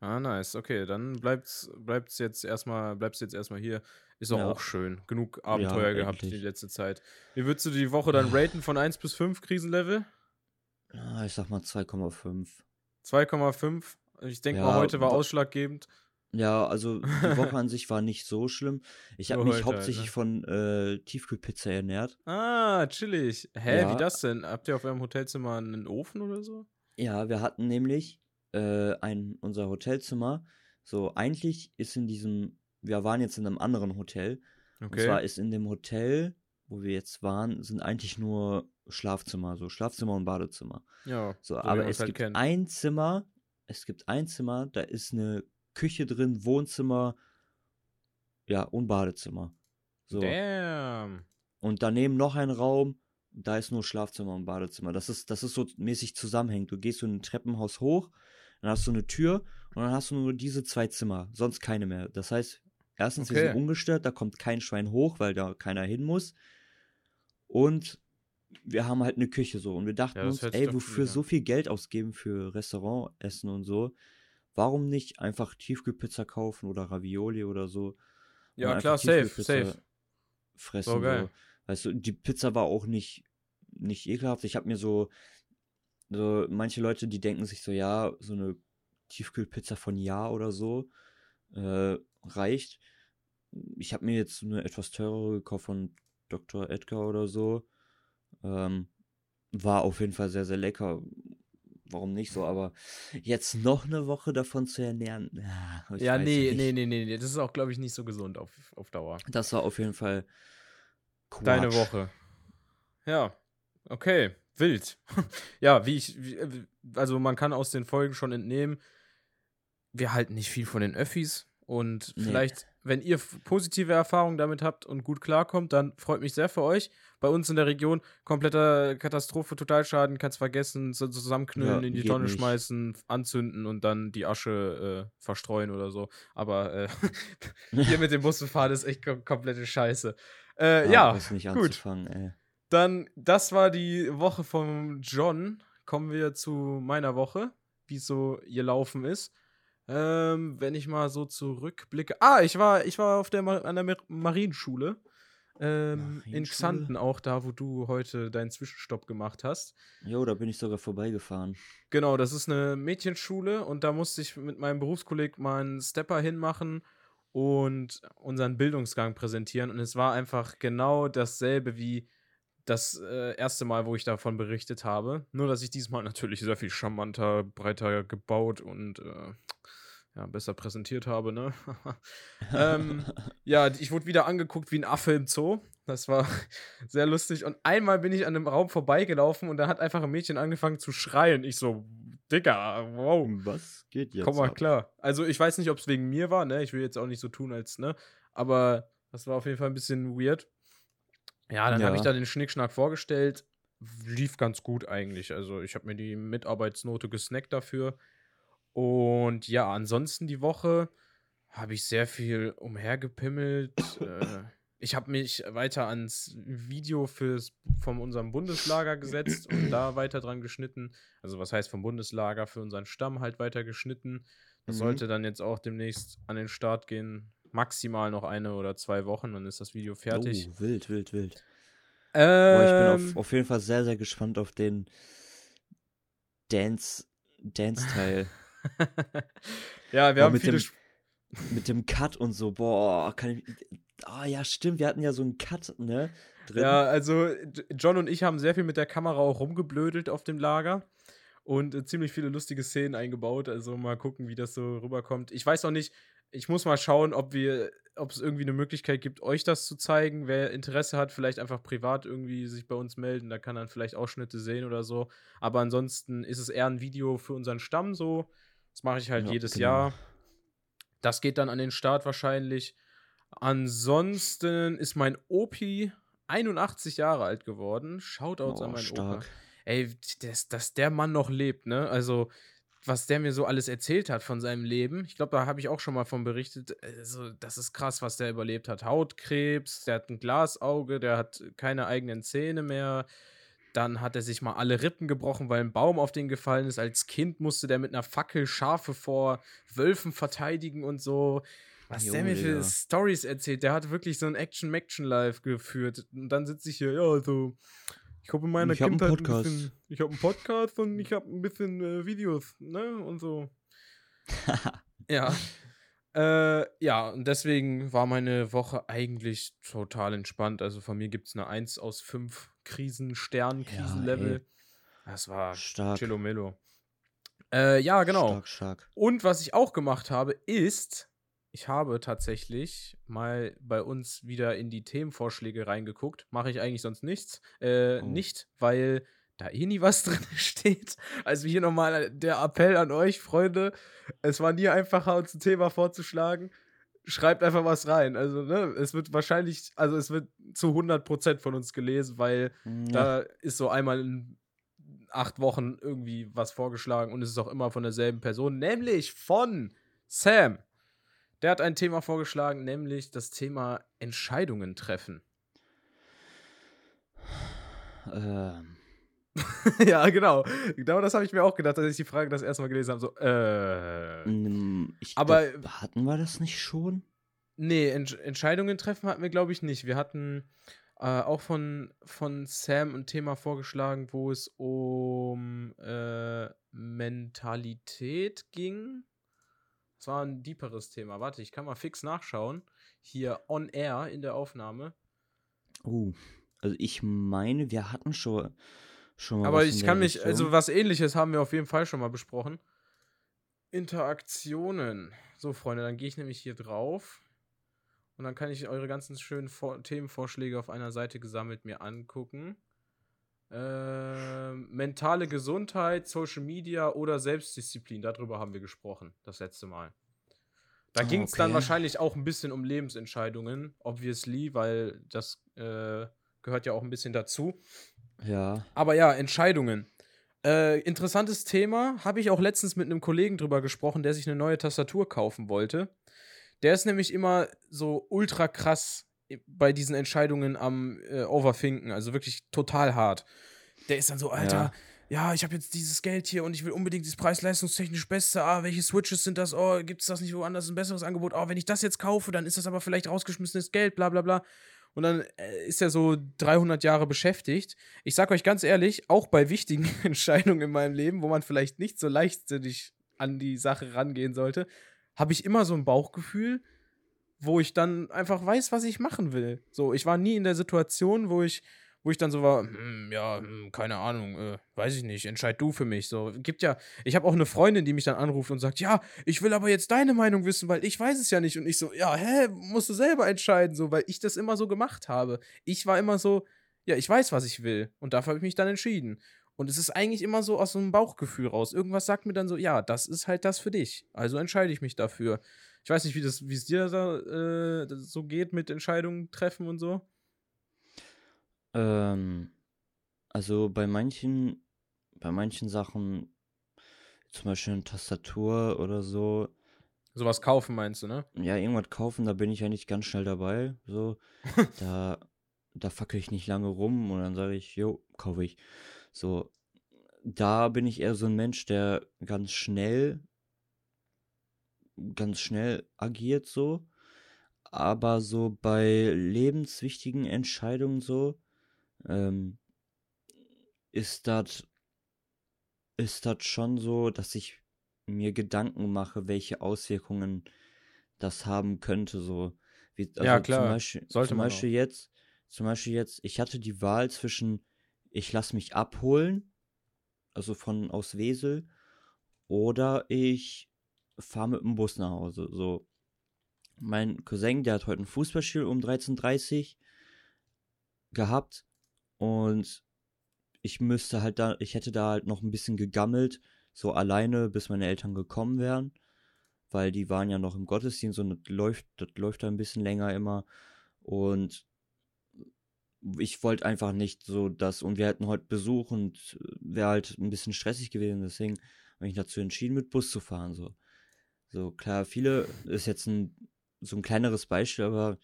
[0.00, 0.54] Ah, nice.
[0.56, 3.82] Okay, dann bleibt's, bleibt's jetzt erstmal, bleibst jetzt erstmal hier.
[4.18, 4.50] Ist auch, Ja.
[4.50, 5.02] auch schön.
[5.06, 6.40] Genug Abenteuer gehabt endlich.
[6.40, 7.02] die letzte Zeit.
[7.34, 10.04] Wie würdest du die Woche dann raten von 1 bis 5 Krisenlevel?
[10.92, 12.48] Ah, Ich sag mal 2,5.
[13.04, 13.96] 2,5.
[14.22, 15.86] Ich denke mal, Ja, heute war wa- ausschlaggebend.
[16.32, 18.82] Ja, also die Woche an sich war nicht so schlimm.
[19.18, 20.10] Ich habe Nur mich hauptsächlich ne?
[20.12, 22.18] von äh, Tiefkühlpizza ernährt.
[22.24, 23.50] Ah, chillig.
[23.54, 23.92] Hä, Ja.
[23.92, 24.44] wie das denn?
[24.46, 26.66] Habt ihr auf eurem Hotelzimmer einen Ofen oder so?
[26.96, 28.20] Ja, wir hatten nämlich
[28.52, 30.44] äh, ein, unser Hotelzimmer.
[30.84, 34.40] So, eigentlich ist in diesem, wir waren jetzt in einem anderen Hotel.
[34.80, 35.24] Und zwar Okay.
[35.24, 36.34] ist in dem Hotel,
[36.68, 40.84] wo wir jetzt waren, sind eigentlich nur Schlafzimmer, so Schlafzimmer und Badezimmer.
[41.04, 41.36] Ja.
[41.42, 42.36] So, wie aber es halt gibt kennt.
[42.36, 43.26] ein Zimmer,
[43.66, 47.16] es gibt ein Zimmer, da ist eine Küche drin, Wohnzimmer,
[48.46, 49.54] ja, und Badezimmer.
[50.06, 50.20] So.
[50.20, 51.24] Damn.
[51.60, 52.98] Und daneben noch ein Raum,
[53.32, 54.92] da ist nur Schlafzimmer und Badezimmer.
[54.92, 56.72] Das ist, das ist so mäßig zusammenhängend.
[56.72, 58.10] Du gehst so in ein Treppenhaus hoch,
[58.60, 61.86] dann hast du eine Tür und dann hast du nur diese zwei Zimmer, sonst keine
[61.86, 62.08] mehr.
[62.08, 62.60] Das heißt,
[62.96, 63.46] erstens, wir Okay.
[63.48, 66.34] sind ungestört, da kommt kein Schwein hoch, weil da keiner hin muss.
[67.46, 68.00] Und
[68.64, 69.76] wir haben halt eine Küche so.
[69.76, 73.94] Und wir dachten Ja, uns, ey, wofür so viel Geld ausgeben für Restaurantessen und so,
[74.54, 77.96] warum nicht einfach Tiefkühlpizza kaufen oder Ravioli oder so?
[78.56, 79.82] Ja, klar, safe, safe.
[80.56, 80.92] Fressen.
[80.92, 81.22] So geil.
[81.22, 81.30] So.
[81.66, 83.24] Weißt du, die Pizza war auch nicht,
[83.72, 84.44] nicht ekelhaft.
[84.44, 85.08] Ich habe mir so,
[86.10, 88.56] so, manche Leute, die denken sich so, ja, so eine
[89.08, 90.90] Tiefkühlpizza von Ja oder so
[91.54, 92.80] äh, reicht.
[93.76, 95.94] Ich habe mir jetzt eine etwas teurere gekauft von
[96.28, 96.70] Dr.
[96.70, 97.66] Edgar oder so.
[98.42, 98.88] Ähm,
[99.52, 101.02] war auf jeden Fall sehr, sehr lecker.
[101.92, 102.44] Warum nicht so?
[102.44, 102.72] Aber
[103.22, 105.30] jetzt noch eine Woche davon zu ernähren.
[105.44, 107.16] ah, Ja, nee, nee, nee, nee, nee.
[107.16, 109.18] Das ist auch, glaube ich, nicht so gesund auf, auf Dauer.
[109.28, 110.24] Das war auf jeden Fall
[111.42, 111.74] Deine Quatsch.
[111.76, 112.10] Woche.
[113.06, 113.36] Ja,
[113.88, 114.98] okay, wild.
[115.60, 118.80] ja, wie ich, wie, äh, also man kann aus den Folgen schon entnehmen,
[119.92, 122.24] wir halten nicht viel von den Öffis und Nee.
[122.24, 126.62] vielleicht, wenn ihr positive Erfahrungen damit habt und gut klarkommt, dann freut mich sehr für
[126.62, 126.90] euch.
[127.20, 132.02] Bei uns in der Region kompletter Katastrophe, Totalschaden, kannst vergessen, so zusammenknüllen, Ja, in die
[132.04, 132.34] Tonne nicht.
[132.34, 136.08] schmeißen, anzünden und dann die Asche äh, verstreuen oder so.
[136.34, 136.88] Aber äh,
[137.70, 140.16] hier mit dem Bus fahren ist echt kom komplette Scheiße.
[140.58, 141.84] Äh, ja, nicht gut.
[142.68, 145.62] Dann, das war die Woche vom John.
[145.86, 146.50] Kommen wir zu
[146.82, 147.52] meiner Woche,
[147.86, 149.32] wie es so ihr Laufen ist.
[149.92, 152.14] Ähm, wenn ich mal so zurückblicke.
[152.20, 154.96] Ah, ich war, ich war auf der an der Mar Marienschule.
[155.58, 156.44] Ähm, in?
[156.44, 159.74] Xanten auch, da wo du heute deinen Zwischenstopp gemacht hast.
[160.02, 161.56] Jo, da bin ich sogar vorbeigefahren.
[161.90, 166.20] Genau, das ist eine Mädchenschule und da musste ich mit meinem Berufskolleg mal einen Stepper
[166.20, 166.82] hinmachen
[167.32, 169.70] und unseren Bildungsgang präsentieren.
[169.70, 172.08] Und es war einfach genau dasselbe wie
[172.64, 175.26] das äh, erste Mal, wo ich davon berichtet habe.
[175.32, 179.32] Nur, dass ich diesmal natürlich sehr viel charmanter, breiter gebaut und äh,
[180.16, 181.52] ja, besser präsentiert habe, ne?
[182.54, 183.04] ähm,
[183.44, 185.58] ja, ich wurde wieder angeguckt wie ein Affe im Zoo.
[185.86, 186.26] Das war
[186.88, 187.44] sehr lustig.
[187.44, 190.78] Und einmal bin ich an einem Raum vorbeigelaufen und da hat einfach ein Mädchen angefangen
[190.78, 191.44] zu schreien.
[191.44, 191.84] Ich so,
[192.30, 193.28] Digga, wow.
[193.44, 194.24] Was geht jetzt?
[194.24, 194.54] Komm mal ab?
[194.54, 194.92] klar.
[194.98, 196.62] Also ich weiß nicht, ob es wegen mir war, ne?
[196.62, 197.94] Ich will jetzt auch nicht so tun, als, ne?
[198.32, 200.46] Aber das war auf jeden Fall ein bisschen weird.
[201.50, 202.12] Ja, dann habe ich Ja.
[202.12, 203.44] da den Schnickschnack vorgestellt.
[204.06, 205.32] Lief ganz gut eigentlich.
[205.32, 207.96] Also ich habe mir die Mitarbeitsnote gesnackt dafür.
[208.72, 210.88] Und ja, ansonsten die Woche
[211.48, 213.72] habe ich sehr viel umhergepimmelt.
[214.00, 214.44] äh,
[214.78, 220.40] ich habe mich weiter ans Video fürs, von unserem Bundeslager gesetzt und da weiter dran
[220.40, 220.94] geschnitten.
[221.22, 224.24] Also was heißt vom Bundeslager für unseren Stamm halt weiter geschnitten.
[224.66, 224.78] Das Mhm.
[224.78, 227.32] sollte dann jetzt auch demnächst an den Start gehen.
[227.52, 230.48] Maximal noch eine oder zwei Wochen, dann ist das Video fertig.
[230.52, 231.44] Oh, wild, wild, wild.
[232.14, 234.86] Ähm, Boah, ich bin auf, auf jeden Fall sehr, sehr gespannt auf den
[236.48, 237.04] Dance,
[237.38, 238.26] Dance-Teil.
[239.92, 240.58] ja, wir haben mit viele.
[240.58, 240.70] dem-
[241.54, 242.50] mit dem Cut und so.
[242.52, 243.44] Boah, kann ich.
[244.04, 244.78] Ah, ja, stimmt.
[244.78, 246.10] Wir hatten ja so einen Cut, ne?
[246.46, 246.62] Drin.
[246.62, 247.28] Ja, also
[247.76, 250.84] John und ich haben sehr viel mit der Kamera auch rumgeblödelt auf dem Lager
[251.44, 253.48] und äh, ziemlich viele lustige Szenen eingebaut.
[253.48, 255.30] Also mal gucken, wie das so rüberkommt.
[255.30, 255.92] Ich weiß noch nicht,
[256.32, 259.76] ich muss mal schauen, ob wir, ob es irgendwie eine Möglichkeit gibt, euch das zu
[259.76, 260.26] zeigen.
[260.26, 263.28] Wer Interesse hat, vielleicht einfach privat irgendwie sich bei uns melden.
[263.30, 265.08] Da kann dann vielleicht Ausschnitte sehen oder so.
[265.40, 268.28] Aber ansonsten ist es eher ein Video für unseren Stamm so.
[268.72, 269.62] Das mache ich halt Ja, jedes genau.
[269.62, 269.94] Jahr.
[271.00, 272.74] Das geht dann an den Start wahrscheinlich.
[273.30, 275.92] Ansonsten ist mein Opi
[276.26, 278.00] 81 Jahre alt geworden.
[278.00, 279.16] Shoutouts Oh, an meinen stark.
[279.18, 279.26] Opa.
[279.64, 281.88] Ey, dass, dass der Mann noch lebt, ne?
[281.88, 282.30] Also,
[282.84, 285.04] was der mir so alles erzählt hat von seinem Leben.
[285.04, 286.74] Ich glaube, da habe ich auch schon mal von berichtet.
[286.82, 288.84] Also, das ist krass, was der überlebt hat.
[288.84, 293.06] Hautkrebs, der hat ein Glasauge, der hat keine eigenen Zähne mehr.
[293.72, 296.78] Dann hat er sich mal alle Rippen gebrochen, weil ein Baum auf den gefallen ist.
[296.78, 299.42] Als Kind musste der mit einer Fackel Schafe vor
[299.74, 301.42] Wölfen verteidigen und so.
[301.88, 302.62] Was der Junge, mir für.
[302.62, 306.06] Stories erzählt, der hat wirklich so ein Action-Maction-Life geführt.
[306.12, 307.56] Und dann sitze ich hier, ja, also,
[308.22, 309.46] ich habe in meiner Ich hab einen Kindheit Podcast.
[309.46, 313.18] ein bisschen, ich habe einen Podcast und ich habe ein bisschen äh, Videos, ne, und
[313.18, 313.50] so.
[315.08, 315.34] ja.
[316.14, 320.60] Äh, ja, und deswegen war meine Woche eigentlich total entspannt.
[320.62, 324.46] Also von mir gibt es eine 1 aus 5 Krisen-Stern, Ja, Krisenlevel.
[325.04, 325.98] das war Stark.
[325.98, 326.58] Chillomillo.
[327.52, 328.28] Äh, ja, genau.
[328.28, 328.90] Stark, stark.
[328.94, 331.08] Und was ich auch gemacht habe, ist,
[331.52, 336.26] ich habe tatsächlich mal bei uns wieder in die Themenvorschläge reingeguckt.
[336.30, 337.40] Mache ich eigentlich sonst nichts.
[337.60, 338.06] Äh, Oh.
[338.06, 339.04] Nicht, weil
[339.40, 340.96] da eh nie was drin steht.
[341.24, 343.72] Also hier nochmal der Appell an euch, Freunde.
[344.22, 346.50] Es war nie einfacher, uns ein Thema vorzuschlagen.
[347.04, 348.16] Schreibt einfach was rein.
[348.16, 352.92] Also, ne, es wird wahrscheinlich, also es wird zu 100% von uns gelesen, weil Ja.
[352.92, 354.36] da ist so einmal in
[355.08, 359.74] acht Wochen irgendwie was vorgeschlagen und es ist auch immer von derselben Person, nämlich von
[360.06, 360.58] Sam.
[361.42, 365.22] Der hat ein Thema vorgeschlagen, nämlich das Thema Entscheidungen treffen.
[368.12, 368.76] Ähm,
[369.86, 370.44] ja, genau.
[370.76, 372.90] Genau das habe ich mir auch gedacht, als ich die Frage das erste Mal gelesen
[372.92, 373.00] habe.
[373.00, 374.28] So, äh.
[374.28, 377.02] mm, ich Aber- glaub, hatten wir das nicht schon?
[377.56, 379.84] Nee, Entsch Entscheidungen treffen hatten wir, glaube ich, nicht.
[379.86, 380.48] Wir hatten
[380.98, 389.04] äh, auch von, von Sam ein Thema vorgeschlagen, wo es um äh, Mentalität ging.
[389.98, 391.20] Das war ein deeperes Thema.
[391.20, 392.62] Warte, ich kann mal fix nachschauen.
[393.02, 394.94] Hier on air in der Aufnahme.
[395.84, 396.12] Oh,
[396.58, 398.54] also ich meine, wir hatten schon,
[399.20, 400.30] schon mal Aber ich kann mich, Richtung.
[400.30, 402.58] also was ähnliches haben wir auf jeden Fall schon mal besprochen.
[403.70, 405.12] Interaktionen.
[405.38, 407.22] So, Freunde, dann gehe ich nämlich hier drauf.
[408.16, 412.56] Und dann kann ich eure ganzen schönen Vor Themenvorschläge auf einer Seite gesammelt mir angucken.
[413.50, 418.02] Ähm, mentale Gesundheit, Social Media oder Selbstdisziplin.
[418.02, 419.92] Darüber haben wir gesprochen, das letzte Mal.
[420.92, 421.54] Da Ah, ging es dann okay.
[421.54, 426.06] wahrscheinlich auch ein bisschen um Lebensentscheidungen, obviously, weil das äh,
[426.42, 427.60] gehört ja auch ein bisschen dazu.
[428.26, 429.86] Ja, Aber ja, Entscheidungen.
[430.44, 431.96] Äh, interessantes Thema.
[432.04, 435.48] Habe ich auch letztens mit einem Kollegen drüber gesprochen, der sich eine neue Tastatur kaufen
[435.48, 435.88] wollte.
[436.62, 439.06] Der ist nämlich immer so ultra krass
[439.46, 441.92] bei diesen Entscheidungen am äh, Overthinken.
[441.92, 443.24] Also wirklich total hart.
[443.88, 444.72] Der ist dann so, Alter,
[445.08, 448.44] ja, ich habe jetzt dieses Geld hier und ich will unbedingt dieses preis-leistungstechnisch Beste.
[448.44, 449.54] Ah, welche Switches sind das?
[449.54, 451.32] Oh, gibt es das nicht woanders ein besseres Angebot?
[451.34, 454.22] Oh, wenn ich das jetzt kaufe, dann ist das aber vielleicht rausgeschmissenes Geld, bla bla
[454.22, 454.42] bla.
[454.94, 457.76] Und dann äh, ist er so 300 Jahre beschäftigt.
[458.04, 461.78] Ich sag euch ganz ehrlich, auch bei wichtigen Entscheidungen in meinem Leben, wo man vielleicht
[461.78, 464.66] nicht so leichtsinnig an die Sache rangehen sollte,
[465.14, 466.62] habe ich immer so ein Bauchgefühl,
[467.38, 469.62] wo ich dann einfach weiß, was ich machen will.
[469.70, 471.62] So, ich war nie in der Situation, wo ich,
[472.02, 475.60] wo ich dann so war, hm, ja, hm, keine Ahnung, äh, weiß ich nicht, entscheid
[475.60, 476.08] du für mich.
[476.08, 479.00] So, gibt ja, ich habe auch eine Freundin, die mich dann anruft und sagt, ja,
[479.26, 481.58] ich will aber jetzt deine Meinung wissen, weil ich weiß es ja nicht.
[481.58, 484.66] Und ich so, ja, hä, musst du selber entscheiden, so, weil ich das immer so
[484.66, 485.40] gemacht habe.
[485.64, 486.46] Ich war immer so,
[486.86, 487.92] ja, ich weiß, was ich will.
[487.98, 489.20] Und dafür habe ich mich dann entschieden.
[489.56, 491.74] Und es ist eigentlich immer so aus so einem Bauchgefühl raus.
[491.74, 494.06] Irgendwas sagt mir dann so, ja, das ist halt das für dich.
[494.14, 495.40] Also entscheide ich mich dafür.
[495.84, 500.00] Ich weiß nicht, wie es dir da, äh, so geht mit Entscheidungen treffen und so.
[501.74, 502.52] Ähm,
[503.28, 504.64] also bei manchen,
[505.14, 506.34] bei manchen Sachen,
[507.30, 509.48] zum Beispiel eine Tastatur oder so,
[510.12, 511.24] Sowas kaufen meinst du, ne?
[511.34, 513.74] ja, irgendwas kaufen, da bin ich ja nicht ganz schnell dabei.
[513.86, 514.18] So,
[514.80, 515.18] da,
[515.74, 518.56] da fackel ich nicht lange rum und dann sage ich, jo, kaufe ich.
[519.12, 519.52] So,
[520.24, 523.20] da bin ich eher so ein Mensch, der ganz schnell,
[525.14, 526.84] ganz schnell agiert so.
[527.62, 531.38] Aber so bei lebenswichtigen Entscheidungen so,
[532.08, 532.58] ähm,
[533.92, 534.66] ist das,
[535.96, 537.60] ist das schon so, dass ich
[538.06, 540.44] mir Gedanken mache, welche Auswirkungen
[541.18, 542.56] das haben könnte, so.
[542.94, 543.60] Wie, also Ja, klar.
[543.60, 545.12] Zum Beispiel, Sollte zum Beispiel jetzt,
[545.48, 547.64] zum Beispiel jetzt, ich hatte die Wahl zwischen,
[548.10, 549.52] ich lasse mich abholen,
[550.34, 551.68] also von aus Wesel,
[552.48, 553.70] oder ich
[554.18, 555.48] fahre mit dem Bus nach Hause.
[555.50, 555.86] So,
[556.76, 559.80] mein Cousin, der hat heute ein Fußballspiel um 13.30 Uhr
[561.12, 561.64] gehabt
[562.20, 562.84] und
[563.62, 566.38] ich müsste halt da, ich hätte da halt noch ein bisschen gegammelt,
[566.72, 568.92] so alleine, bis meine Eltern gekommen wären,
[569.70, 572.84] weil die waren ja noch im Gottesdienst und das läuft, das läuft da ein bisschen
[572.84, 573.46] länger immer
[574.02, 574.66] und
[576.18, 580.28] ich wollte einfach nicht so das und wir hatten heute Besuch und wäre halt ein
[580.28, 581.58] bisschen stressig gewesen, deswegen
[581.96, 583.54] habe ich dazu entschieden, mit Bus zu fahren.
[583.54, 583.74] So,
[584.50, 586.36] so klar, viele ist jetzt ein,
[586.82, 588.18] so ein kleineres Beispiel, aber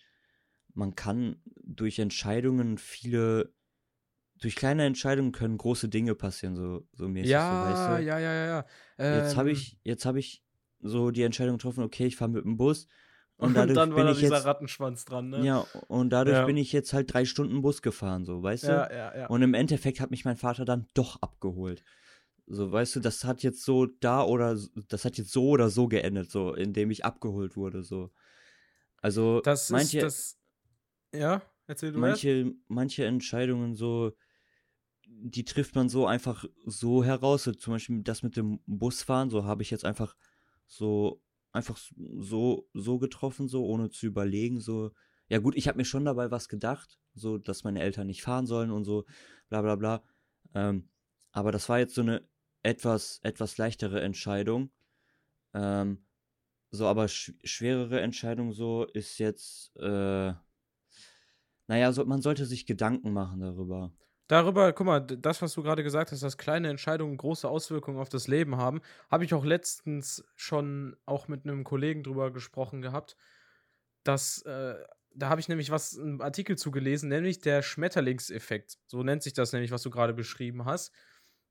[0.74, 3.54] man kann durch Entscheidungen viele,
[4.40, 7.31] durch kleine Entscheidungen können große Dinge passieren, so, so mäßig.
[7.31, 7.92] Ja, so, weißt du?
[8.01, 8.66] ja, ja, ja, ja.
[9.09, 10.44] Jetzt habe Ähm, ich, jetzt habe ich
[10.81, 12.88] so die Entscheidung getroffen, okay, ich fahre mit dem Bus
[13.37, 15.38] und Und, dadurch dann war bin da ich dieser jetzt, Rattenschwanz dran, ne?
[15.44, 16.46] ja, und dadurch Ja.
[16.46, 18.72] bin ich jetzt halt drei Stunden Bus gefahren, so, weißt du?
[18.72, 19.16] ja, ja.
[19.16, 19.31] ja.
[19.31, 21.85] Und im Endeffekt hat mich mein Vater dann doch abgeholt.
[22.46, 24.57] So, weißt du, das hat jetzt so da oder
[24.88, 28.12] das hat jetzt so oder so geendet, so, indem ich abgeholt wurde, so.
[29.03, 30.38] Also, das manche, ist das.
[31.14, 34.12] Ja, erzähl du manche, manche Entscheidungen so,
[35.22, 37.44] die trifft man so einfach so heraus.
[37.44, 40.16] So, zum Beispiel das mit dem Busfahren, so habe ich jetzt einfach
[40.66, 41.79] so, einfach
[42.18, 44.92] so, so getroffen, so, ohne zu überlegen, so.
[45.29, 48.46] Ja gut, ich habe mir schon dabei was gedacht, so, dass meine Eltern nicht fahren
[48.46, 49.05] sollen und so,
[49.48, 50.05] bla bla bla.
[50.55, 50.88] Ähm,
[51.33, 52.29] aber das war jetzt so eine
[52.62, 54.70] etwas, etwas leichtere Entscheidung.
[55.55, 56.07] Ähm,
[56.70, 60.33] so, aber sch schwerere Entscheidung so ist jetzt, äh,
[61.68, 63.92] naja, so, man sollte sich Gedanken machen darüber.
[64.29, 68.09] Darüber, guck mal, das, was du gerade gesagt hast, dass kleine Entscheidungen große Auswirkungen auf
[68.09, 73.17] das Leben haben, habe ich auch letztens schon auch mit einem Kollegen drüber gesprochen gehabt.
[74.03, 74.75] Dass, äh,
[75.15, 78.79] da habe ich nämlich was, einen Artikel zugelesen, nämlich der Schmetterlingseffekt.
[78.87, 80.93] So nennt sich das nämlich, was du gerade beschrieben hast.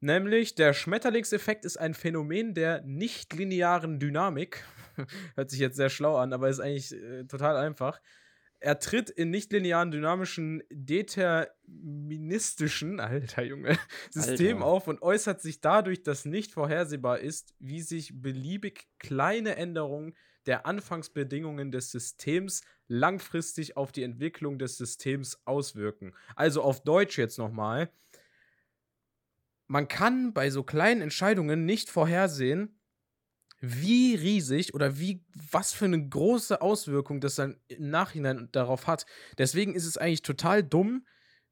[0.01, 4.65] Nämlich, der Schmetterlingseffekt ist ein Phänomen der nichtlinearen Dynamik.
[5.35, 8.01] Hört sich jetzt sehr schlau an, aber ist eigentlich äh, total einfach.
[8.59, 13.77] Er tritt in nichtlinearen dynamischen deterministischen, alter Junge,
[14.09, 14.67] System Alter.
[14.67, 20.15] auf und äußert sich dadurch, dass nicht vorhersehbar ist, wie sich beliebig kleine Änderungen
[20.45, 26.13] der Anfangsbedingungen des Systems langfristig auf die Entwicklung des Systems auswirken.
[26.35, 27.89] Also auf Deutsch jetzt nochmal.
[29.67, 32.79] Man kann bei so kleinen Entscheidungen nicht vorhersehen,
[33.73, 39.05] wie riesig oder wie, was für eine große Auswirkung das dann im Nachhinein darauf hat.
[39.37, 41.05] Deswegen ist es eigentlich total dumm,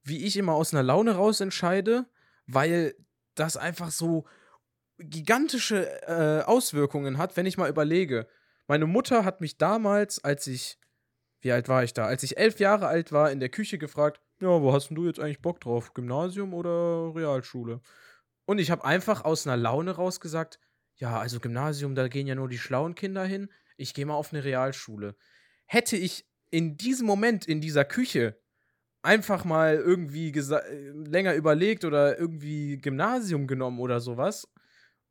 [0.04, 2.06] wie ich immer aus einer Laune raus entscheide,
[2.45, 2.95] weil
[3.36, 4.26] das einfach so
[4.99, 8.28] gigantische äh, Auswirkungen hat, wenn ich mal überlege.
[8.67, 10.78] Meine Mutter hat mich damals, als ich,
[11.41, 12.06] wie alt war ich da?
[12.06, 15.06] Als ich elf Jahre alt war, in der Küche gefragt, ja, wo hast denn du
[15.06, 15.93] jetzt eigentlich Bock drauf?
[15.93, 17.82] Gymnasium oder Realschule?
[18.45, 20.60] Und ich habe einfach aus einer Laune raus gesagt,
[20.95, 23.49] ja, also Gymnasium, da gehen ja nur die schlauen Kinder hin.
[23.77, 25.15] Ich gehe mal auf eine Realschule.
[25.65, 28.39] Hätte ich in diesem Moment in dieser Küche
[29.01, 34.47] einfach mal irgendwie äh, länger überlegt oder irgendwie Gymnasium genommen oder sowas,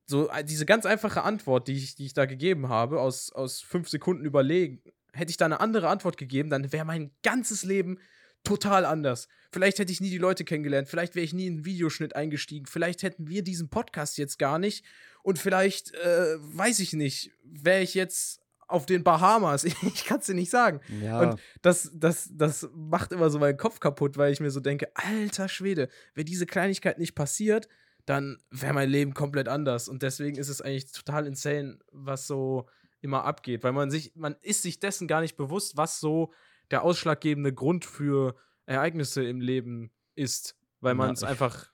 [0.07, 3.61] so äh, diese ganz einfache Antwort, die ich, die ich da gegeben habe, aus, aus
[3.61, 7.99] fünf Sekunden überlegen, hätte ich da eine andere Antwort gegeben, dann wäre mein ganzes Leben
[8.45, 9.29] total anders.
[9.51, 12.67] Vielleicht hätte ich nie die Leute kennengelernt, vielleicht wäre ich nie in einen Videoschnitt eingestiegen,
[12.67, 14.85] vielleicht hätten wir diesen Podcast jetzt gar nicht
[15.23, 19.65] und vielleicht, äh, weiß ich nicht, wäre ich jetzt auf den Bahamas.
[19.83, 20.81] Ich kann es dir nicht sagen.
[21.03, 24.61] Ja, Und das, das, das macht immer so meinen Kopf kaputt, weil ich mir so
[24.61, 27.69] denke, alter Schwede, wenn diese Kleinigkeit nicht passiert,
[28.07, 29.89] dann wäre mein Leben komplett anders.
[29.89, 32.67] Und deswegen ist es eigentlich total insane, was so
[33.01, 36.33] immer abgeht, weil man sich, man ist sich dessen gar nicht bewusst, was so
[36.73, 38.35] der ausschlaggebende Grund für
[38.67, 41.71] Ereignisse im Leben ist, weil man es einfach,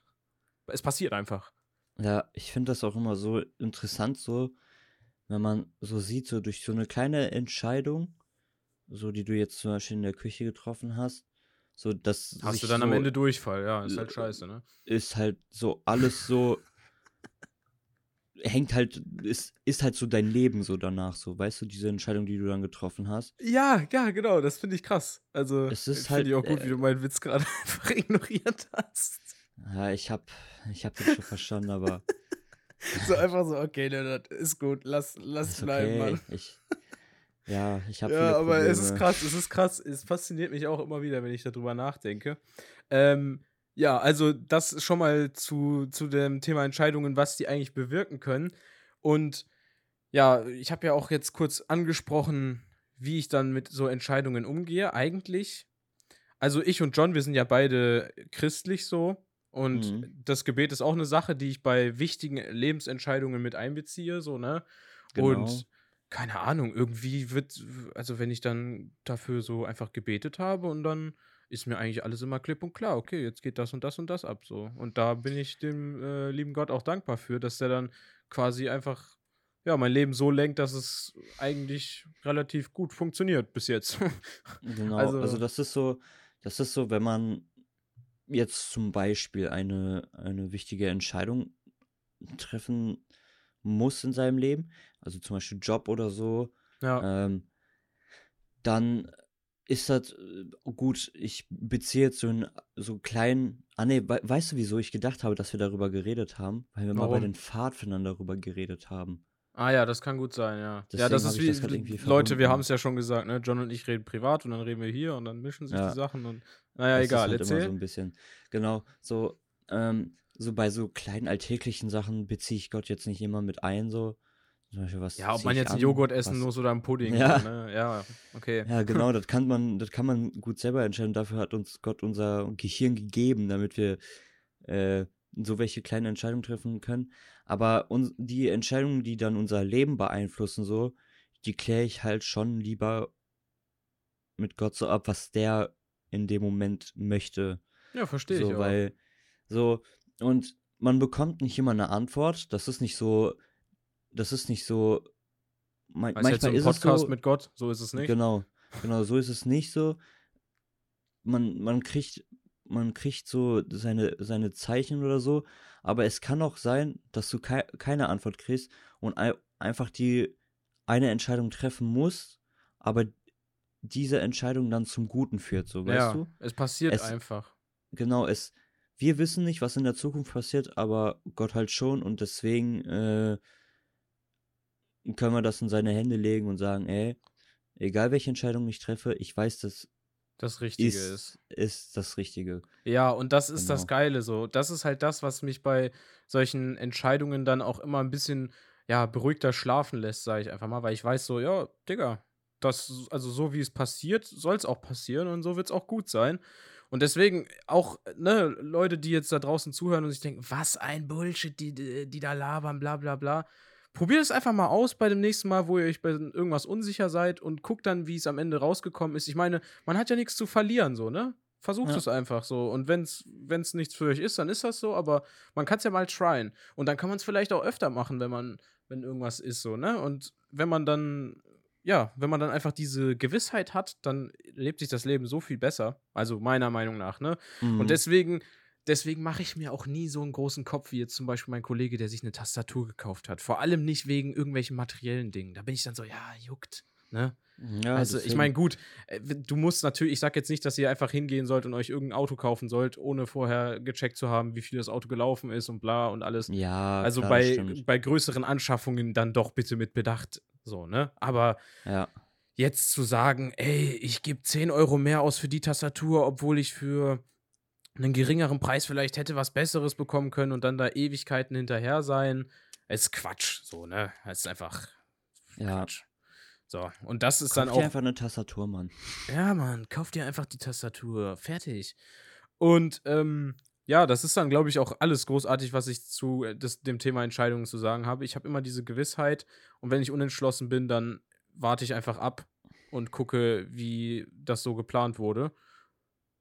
[0.67, 1.51] es passiert einfach.
[1.97, 4.51] ja, ich finde das auch immer so interessant, so,
[5.27, 8.15] wenn man so sieht, so durch so eine kleine Entscheidung,
[8.87, 11.25] so die du jetzt zum Beispiel in der Küche getroffen hast,
[11.75, 14.63] so dass Hast du dann so, am Ende Durchfall, ja, ist halt scheiße, ne?
[14.85, 16.59] ist halt so alles so
[18.43, 22.25] hängt halt ist ist halt so dein Leben so danach so weißt du diese Entscheidung
[22.25, 25.21] die du dann getroffen hast Ja, ja, genau, das finde ich krass.
[25.33, 28.69] Also, Es ist halt, ich auch gut, äh, wie du meinen Witz gerade einfach ignoriert
[28.73, 29.21] hast.
[29.73, 30.29] ja ich hab
[30.71, 32.01] ich hab das schon verstanden aber
[33.07, 36.21] So einfach so, okay, ne, das ist gut, lass, lass ist bleiben, okay Mann.
[36.29, 36.59] ich
[37.45, 39.79] ja ich habe Ja, aber es ist krass, es ist krass.
[39.79, 42.37] Es fasziniert mich auch immer wieder, wenn ich darüber nachdenke.
[42.89, 43.43] Ähm,
[43.79, 48.51] ja, also das schon mal zu, zu dem Thema Entscheidungen, was die eigentlich bewirken können.
[48.99, 49.45] Und
[50.11, 52.61] ja, ich habe ja auch jetzt kurz angesprochen,
[52.97, 54.93] wie ich dann mit so Entscheidungen umgehe.
[54.93, 55.67] Eigentlich,
[56.39, 59.25] also ich und John, wir sind ja beide christlich so.
[59.51, 60.13] Und Mhm.
[60.25, 64.65] das Gebet ist auch eine Sache, die ich bei wichtigen Lebensentscheidungen mit einbeziehe, so, ne?
[65.13, 65.45] Genau.
[65.45, 65.67] Und
[66.09, 67.63] keine Ahnung, irgendwie wird,
[67.95, 71.13] also wenn ich dann dafür so einfach gebetet habe und dann
[71.49, 74.09] ist mir eigentlich alles immer klipp und klar, okay, jetzt geht das und das und
[74.09, 74.69] das ab so.
[74.75, 77.91] Und da bin ich dem äh, lieben Gott auch dankbar für, dass der dann
[78.29, 79.17] quasi einfach,
[79.65, 83.97] ja, mein Leben so lenkt, dass es eigentlich relativ gut funktioniert bis jetzt.
[84.61, 85.99] Genau, Also- also, das ist so,
[86.41, 87.49] das ist so, wenn man
[88.27, 91.55] jetzt zum Beispiel eine, eine wichtige Entscheidung
[92.37, 93.05] treffen
[93.63, 94.69] muss in seinem Leben,
[95.01, 97.25] also zum Beispiel Job oder so, Ja.
[97.25, 97.47] ähm,
[98.63, 99.11] dann
[99.69, 101.11] ist das äh, gut.
[101.13, 103.63] Ich beziehe jetzt so einen so einen kleinen.
[103.75, 106.67] Ah, nee, we weißt du, wieso ich gedacht habe, dass wir darüber geredet haben?
[106.73, 107.21] Weil wir mal bei Warum?
[107.21, 109.25] den Pfadfindern darüber geredet haben.
[109.53, 110.63] Ah ja, das kann gut sein, ja.
[110.63, 113.41] ja, Deswegen das hab ist wie, das Leute, wir haben es ja schon gesagt, ne?
[113.43, 115.89] John und ich reden privat und dann reden wir hier und dann mischen sich Ja.
[115.89, 116.43] die Sachen und
[116.75, 118.15] naja, Das egal, ist halt immer so ein bisschen.
[118.51, 119.37] Genau, so,
[119.69, 123.89] ähm, so bei so kleinen alltäglichen Sachen beziehe ich Gott jetzt nicht immer mit ein,
[123.89, 124.17] so.
[124.71, 127.39] Zum Beispiel, was ja, ob man jetzt einen Joghurt essen muss oder einen Pudding, Ja.
[127.39, 127.73] ne?
[127.73, 128.65] Ja, okay.
[128.67, 131.13] Ja, genau, das kann man, das kann man gut selber entscheiden.
[131.13, 133.97] Dafür hat uns Gott unser Gehirn gegeben, damit wir
[134.63, 135.05] äh,
[135.35, 137.11] so welche kleinen Entscheidungen treffen können.
[137.45, 140.93] Aber uns, die Entscheidungen, die dann unser Leben beeinflussen, so,
[141.45, 143.11] die kläre ich halt schon lieber
[144.37, 145.75] mit Gott so ab, was der
[146.11, 147.59] in dem Moment möchte.
[147.93, 148.59] Ja, verstehe so, ich auch.
[148.59, 148.93] weil
[149.47, 149.81] so
[150.19, 152.53] und man bekommt nicht immer eine Antwort.
[152.53, 153.33] Das ist nicht so,
[154.11, 155.03] das ist nicht so.
[155.87, 157.93] Man, du, jetzt so manchmal ein ist es Podcast so, mit Gott, so ist es
[157.93, 158.07] nicht.
[158.07, 158.43] Genau,
[158.81, 159.97] genau, so ist es nicht so.
[161.23, 162.25] Man, man kriegt,
[162.65, 165.45] man kriegt so seine, seine Zeichen oder so,
[165.81, 170.37] aber es kann auch sein, dass du kei keine Antwort kriegst und ei einfach die
[170.85, 172.39] eine Entscheidung treffen musst,
[172.79, 173.05] aber
[173.81, 176.27] diese Entscheidung dann zum Guten führt, so, weißt ja, du?
[176.39, 177.55] es passiert Es- einfach.
[177.91, 178.53] Genau, es,
[178.97, 183.37] wir wissen nicht, was in der Zukunft passiert, aber Gott halt schon und deswegen äh,
[185.15, 187.15] können wir das in seine Hände legen und sagen, ey,
[187.75, 189.87] egal welche Entscheidung ich treffe, ich weiß, das
[190.37, 190.95] Das Richtige ist.
[190.97, 192.61] ist, ist das Richtige.
[192.85, 193.87] Ja, und das ist das Genau.
[193.87, 194.47] Geile so.
[194.47, 195.91] Das ist halt das, was mich bei
[196.27, 198.53] solchen Entscheidungen dann auch immer ein bisschen,
[198.87, 202.23] ja, beruhigter schlafen lässt, sage ich einfach mal, weil ich weiß so, ja, Digga,
[202.59, 205.87] das, also so wie es passiert, soll es auch passieren und so wird es auch
[205.87, 206.39] gut sein.
[206.89, 211.07] Und deswegen auch, ne, Leute, die jetzt da draußen zuhören und sich denken, was ein
[211.07, 213.45] Bullshit, die, die, die da labern, bla bla bla.
[213.99, 217.09] Probiert es einfach mal aus bei dem nächsten Mal, wo ihr euch bei irgendwas unsicher
[217.09, 219.27] seid und guckt dann, wie es am Ende rausgekommen ist.
[219.27, 221.33] Ich meine, man hat ja nichts zu verlieren, so, ne?
[221.59, 221.97] Versucht Ja.
[221.97, 222.71] es einfach so.
[222.71, 225.83] Und wenn es nichts für euch ist, dann ist das so, aber man kann es
[225.83, 226.53] ja mal tryen.
[226.75, 228.57] Und dann kann man es vielleicht auch öfter machen, wenn man,
[228.87, 229.99] wenn irgendwas ist, so, ne?
[229.99, 231.41] Und wenn man dann,
[231.83, 235.57] ja, wenn man dann einfach diese Gewissheit hat, dann lebt sich das Leben so viel
[235.57, 235.99] besser.
[236.13, 237.37] Also meiner Meinung nach, ne?
[237.59, 237.81] Mhm.
[237.81, 238.39] Und deswegen,
[238.87, 241.61] deswegen mache ich mir auch nie so einen großen Kopf wie jetzt zum Beispiel mein
[241.61, 243.41] Kollege, der sich eine Tastatur gekauft hat.
[243.41, 245.53] Vor allem nicht wegen irgendwelchen materiellen Dingen.
[245.53, 246.85] Da bin ich dann so, ja, juckt.
[247.11, 247.35] Ne?
[247.83, 250.77] ja, also ich deswegen- meine, gut, äh, du musst natürlich, ich sag jetzt nicht, dass
[250.77, 254.55] ihr einfach hingehen sollt und euch irgendein Auto kaufen sollt, ohne vorher gecheckt zu haben,
[254.55, 256.49] wie viel das Auto gelaufen ist und bla und alles.
[256.49, 257.85] ja, also klar, bei, stimmt.
[257.87, 260.41] bei größeren Anschaffungen dann doch bitte mit Bedacht.
[260.63, 261.11] So, ne?
[261.15, 262.07] Aber ja,
[262.55, 266.73] jetzt zu sagen, ey, ich gebe 10 Euro mehr aus für die Tastatur, obwohl ich
[266.73, 267.23] für
[267.99, 272.49] einen geringeren Preis vielleicht hätte was Besseres bekommen können und dann da Ewigkeiten hinterher sein,
[272.87, 274.11] ist Quatsch, so, ne?
[274.25, 274.87] Das ist einfach
[275.57, 275.79] Ja.
[275.79, 276.03] Quatsch.
[276.67, 277.83] So, und das ist Kauf dann dir auch.
[277.83, 278.89] einfach eine Tastatur, Mann.
[279.27, 281.35] Ja, Mann, kauf dir einfach die Tastatur.
[281.37, 281.95] Fertig.
[282.59, 286.55] Und ähm, ja, das ist dann, glaube ich, auch alles großartig, was ich zu äh,
[286.55, 288.23] das, dem Thema Entscheidungen zu sagen habe.
[288.23, 289.47] Ich habe immer diese Gewissheit
[289.79, 291.21] und wenn ich unentschlossen bin, dann
[291.55, 292.45] warte ich einfach ab
[292.91, 295.51] und gucke, wie das so geplant wurde.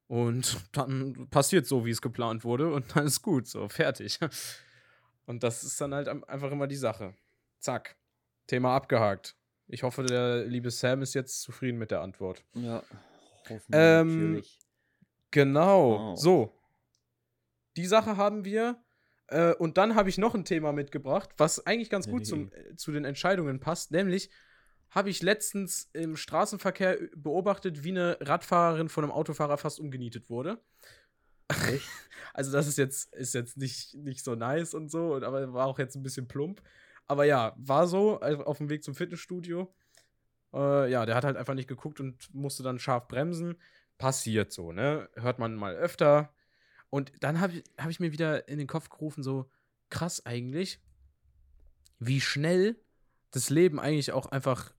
[0.09, 4.19] Und dann passiert so, wie es geplant wurde und dann ist gut, so, fertig.
[5.27, 7.15] Und das ist dann halt einfach immer die Sache.
[7.59, 7.97] Zack.
[8.47, 9.37] Thema abgehakt.
[9.67, 12.43] Ich hoffe, der liebe Sam ist jetzt zufrieden mit der Antwort.
[12.55, 12.83] Ja,
[13.51, 14.59] hoffen Ähm, natürlich.
[15.31, 15.91] Genau.
[15.91, 16.19] Wow.
[16.19, 16.59] So.
[17.77, 18.83] Die Sache haben wir.
[19.27, 22.75] Äh, und dann habe ich noch ein Thema mitgebracht, was eigentlich ganz gut zum, äh,
[22.77, 23.91] zu den Entscheidungen passt.
[23.91, 24.31] Nämlich
[24.91, 30.61] habe ich letztens im Straßenverkehr beobachtet, wie eine Radfahrerin von einem Autofahrer fast umgenietet wurde.
[31.49, 31.85] Echt?
[32.35, 35.81] Also, das ist jetzt, ist jetzt nicht, nicht so nice und so, aber war auch
[35.81, 36.63] jetzt ein bisschen plump.
[37.09, 39.75] Aber ja, war so, also auf dem Weg zum Fitnessstudio.
[40.53, 43.57] Äh, ja, der hat halt einfach nicht geguckt und musste dann scharf bremsen.
[43.97, 45.09] Passiert so, ne?
[45.15, 46.33] Hört man mal öfter.
[46.91, 49.51] Und dann habe ich, hab ich mir wieder in den Kopf gerufen, so
[49.91, 50.81] krass eigentlich,
[51.99, 52.77] wie schnell
[53.31, 54.73] das Leben eigentlich auch einfach,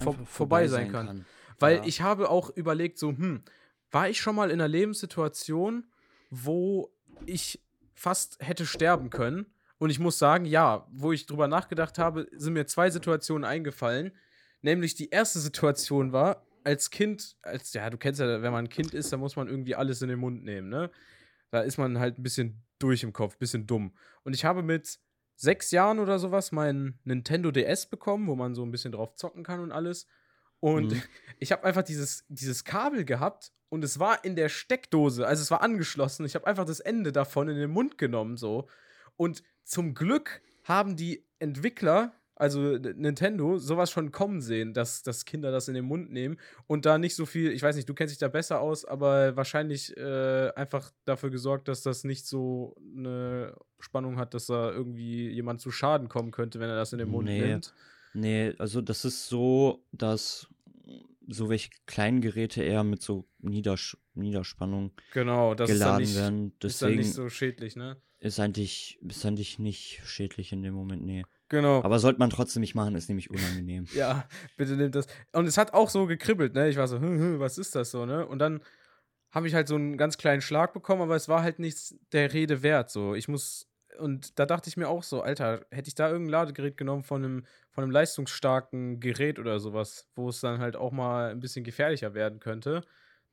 [0.00, 1.24] vor, vorbei sein kann.
[1.58, 1.84] Weil Ja.
[1.84, 3.42] ich habe auch überlegt, so, hm,
[3.90, 5.84] war ich schon mal in einer Lebenssituation,
[6.30, 6.90] wo
[7.26, 7.60] ich
[7.94, 9.46] fast hätte sterben können?
[9.78, 14.12] Und ich muss sagen, ja, wo ich drüber nachgedacht habe, sind mir zwei Situationen eingefallen.
[14.62, 18.68] Nämlich die erste Situation war, als Kind, als, ja, du kennst ja, wenn man ein
[18.70, 20.90] Kind ist, dann muss man irgendwie alles in den Mund nehmen, ne?
[21.50, 23.92] Da ist man halt ein bisschen durch im Kopf, ein bisschen dumm.
[24.24, 24.98] Und ich habe mit
[25.36, 29.44] sechs Jahren oder sowas meinen Nintendo DS bekommen, wo man so ein bisschen drauf zocken
[29.44, 30.06] kann und alles.
[30.60, 31.02] Und Mhm.
[31.38, 35.50] ich habe einfach dieses, dieses Kabel gehabt und es war in der Steckdose, also es
[35.50, 36.24] war angeschlossen.
[36.24, 38.68] Ich habe einfach das Ende davon in den Mund genommen so.
[39.16, 45.52] Und zum Glück haben die Entwickler, also Nintendo, sowas schon kommen sehen, dass, dass Kinder
[45.52, 48.12] das in den Mund nehmen und da nicht so viel, ich weiß nicht, du kennst
[48.12, 53.54] dich da besser aus, aber wahrscheinlich äh, einfach dafür gesorgt, dass das nicht so eine
[53.78, 57.08] Spannung hat, dass da irgendwie jemand zu Schaden kommen könnte, wenn er das in den
[57.08, 57.40] Mund Nee.
[57.40, 57.72] nimmt.
[58.14, 60.48] Nee, also das ist so, dass
[61.26, 66.14] so welche kleinen Geräte eher mit so Niedersch Niederspannung Genau, das ist dann geladen nicht,
[66.16, 66.52] werden.
[66.62, 67.96] ist dann Deswegen nicht so schädlich, ne?
[68.20, 71.24] ist eigentlich, ist eigentlich nicht schädlich in dem Moment, nee.
[71.48, 71.82] Genau.
[71.82, 73.86] Aber sollte man trotzdem nicht machen, ist nämlich unangenehm.
[73.94, 74.26] Ja,
[74.56, 75.06] bitte nimm das.
[75.32, 76.68] Und es hat auch so gekribbelt, ne?
[76.68, 78.26] Ich war so, hm, hm, was ist das so, ne?
[78.26, 78.60] Und dann
[79.30, 82.32] habe ich halt so einen ganz kleinen Schlag bekommen, aber es war halt nichts der
[82.32, 83.14] Rede wert, so.
[83.14, 86.76] Ich muss, und da dachte ich mir auch so, Alter, hätte ich da irgendein Ladegerät
[86.76, 91.30] genommen von einem, von einem leistungsstarken Gerät oder sowas, wo es dann halt auch mal
[91.30, 92.82] ein bisschen gefährlicher werden könnte,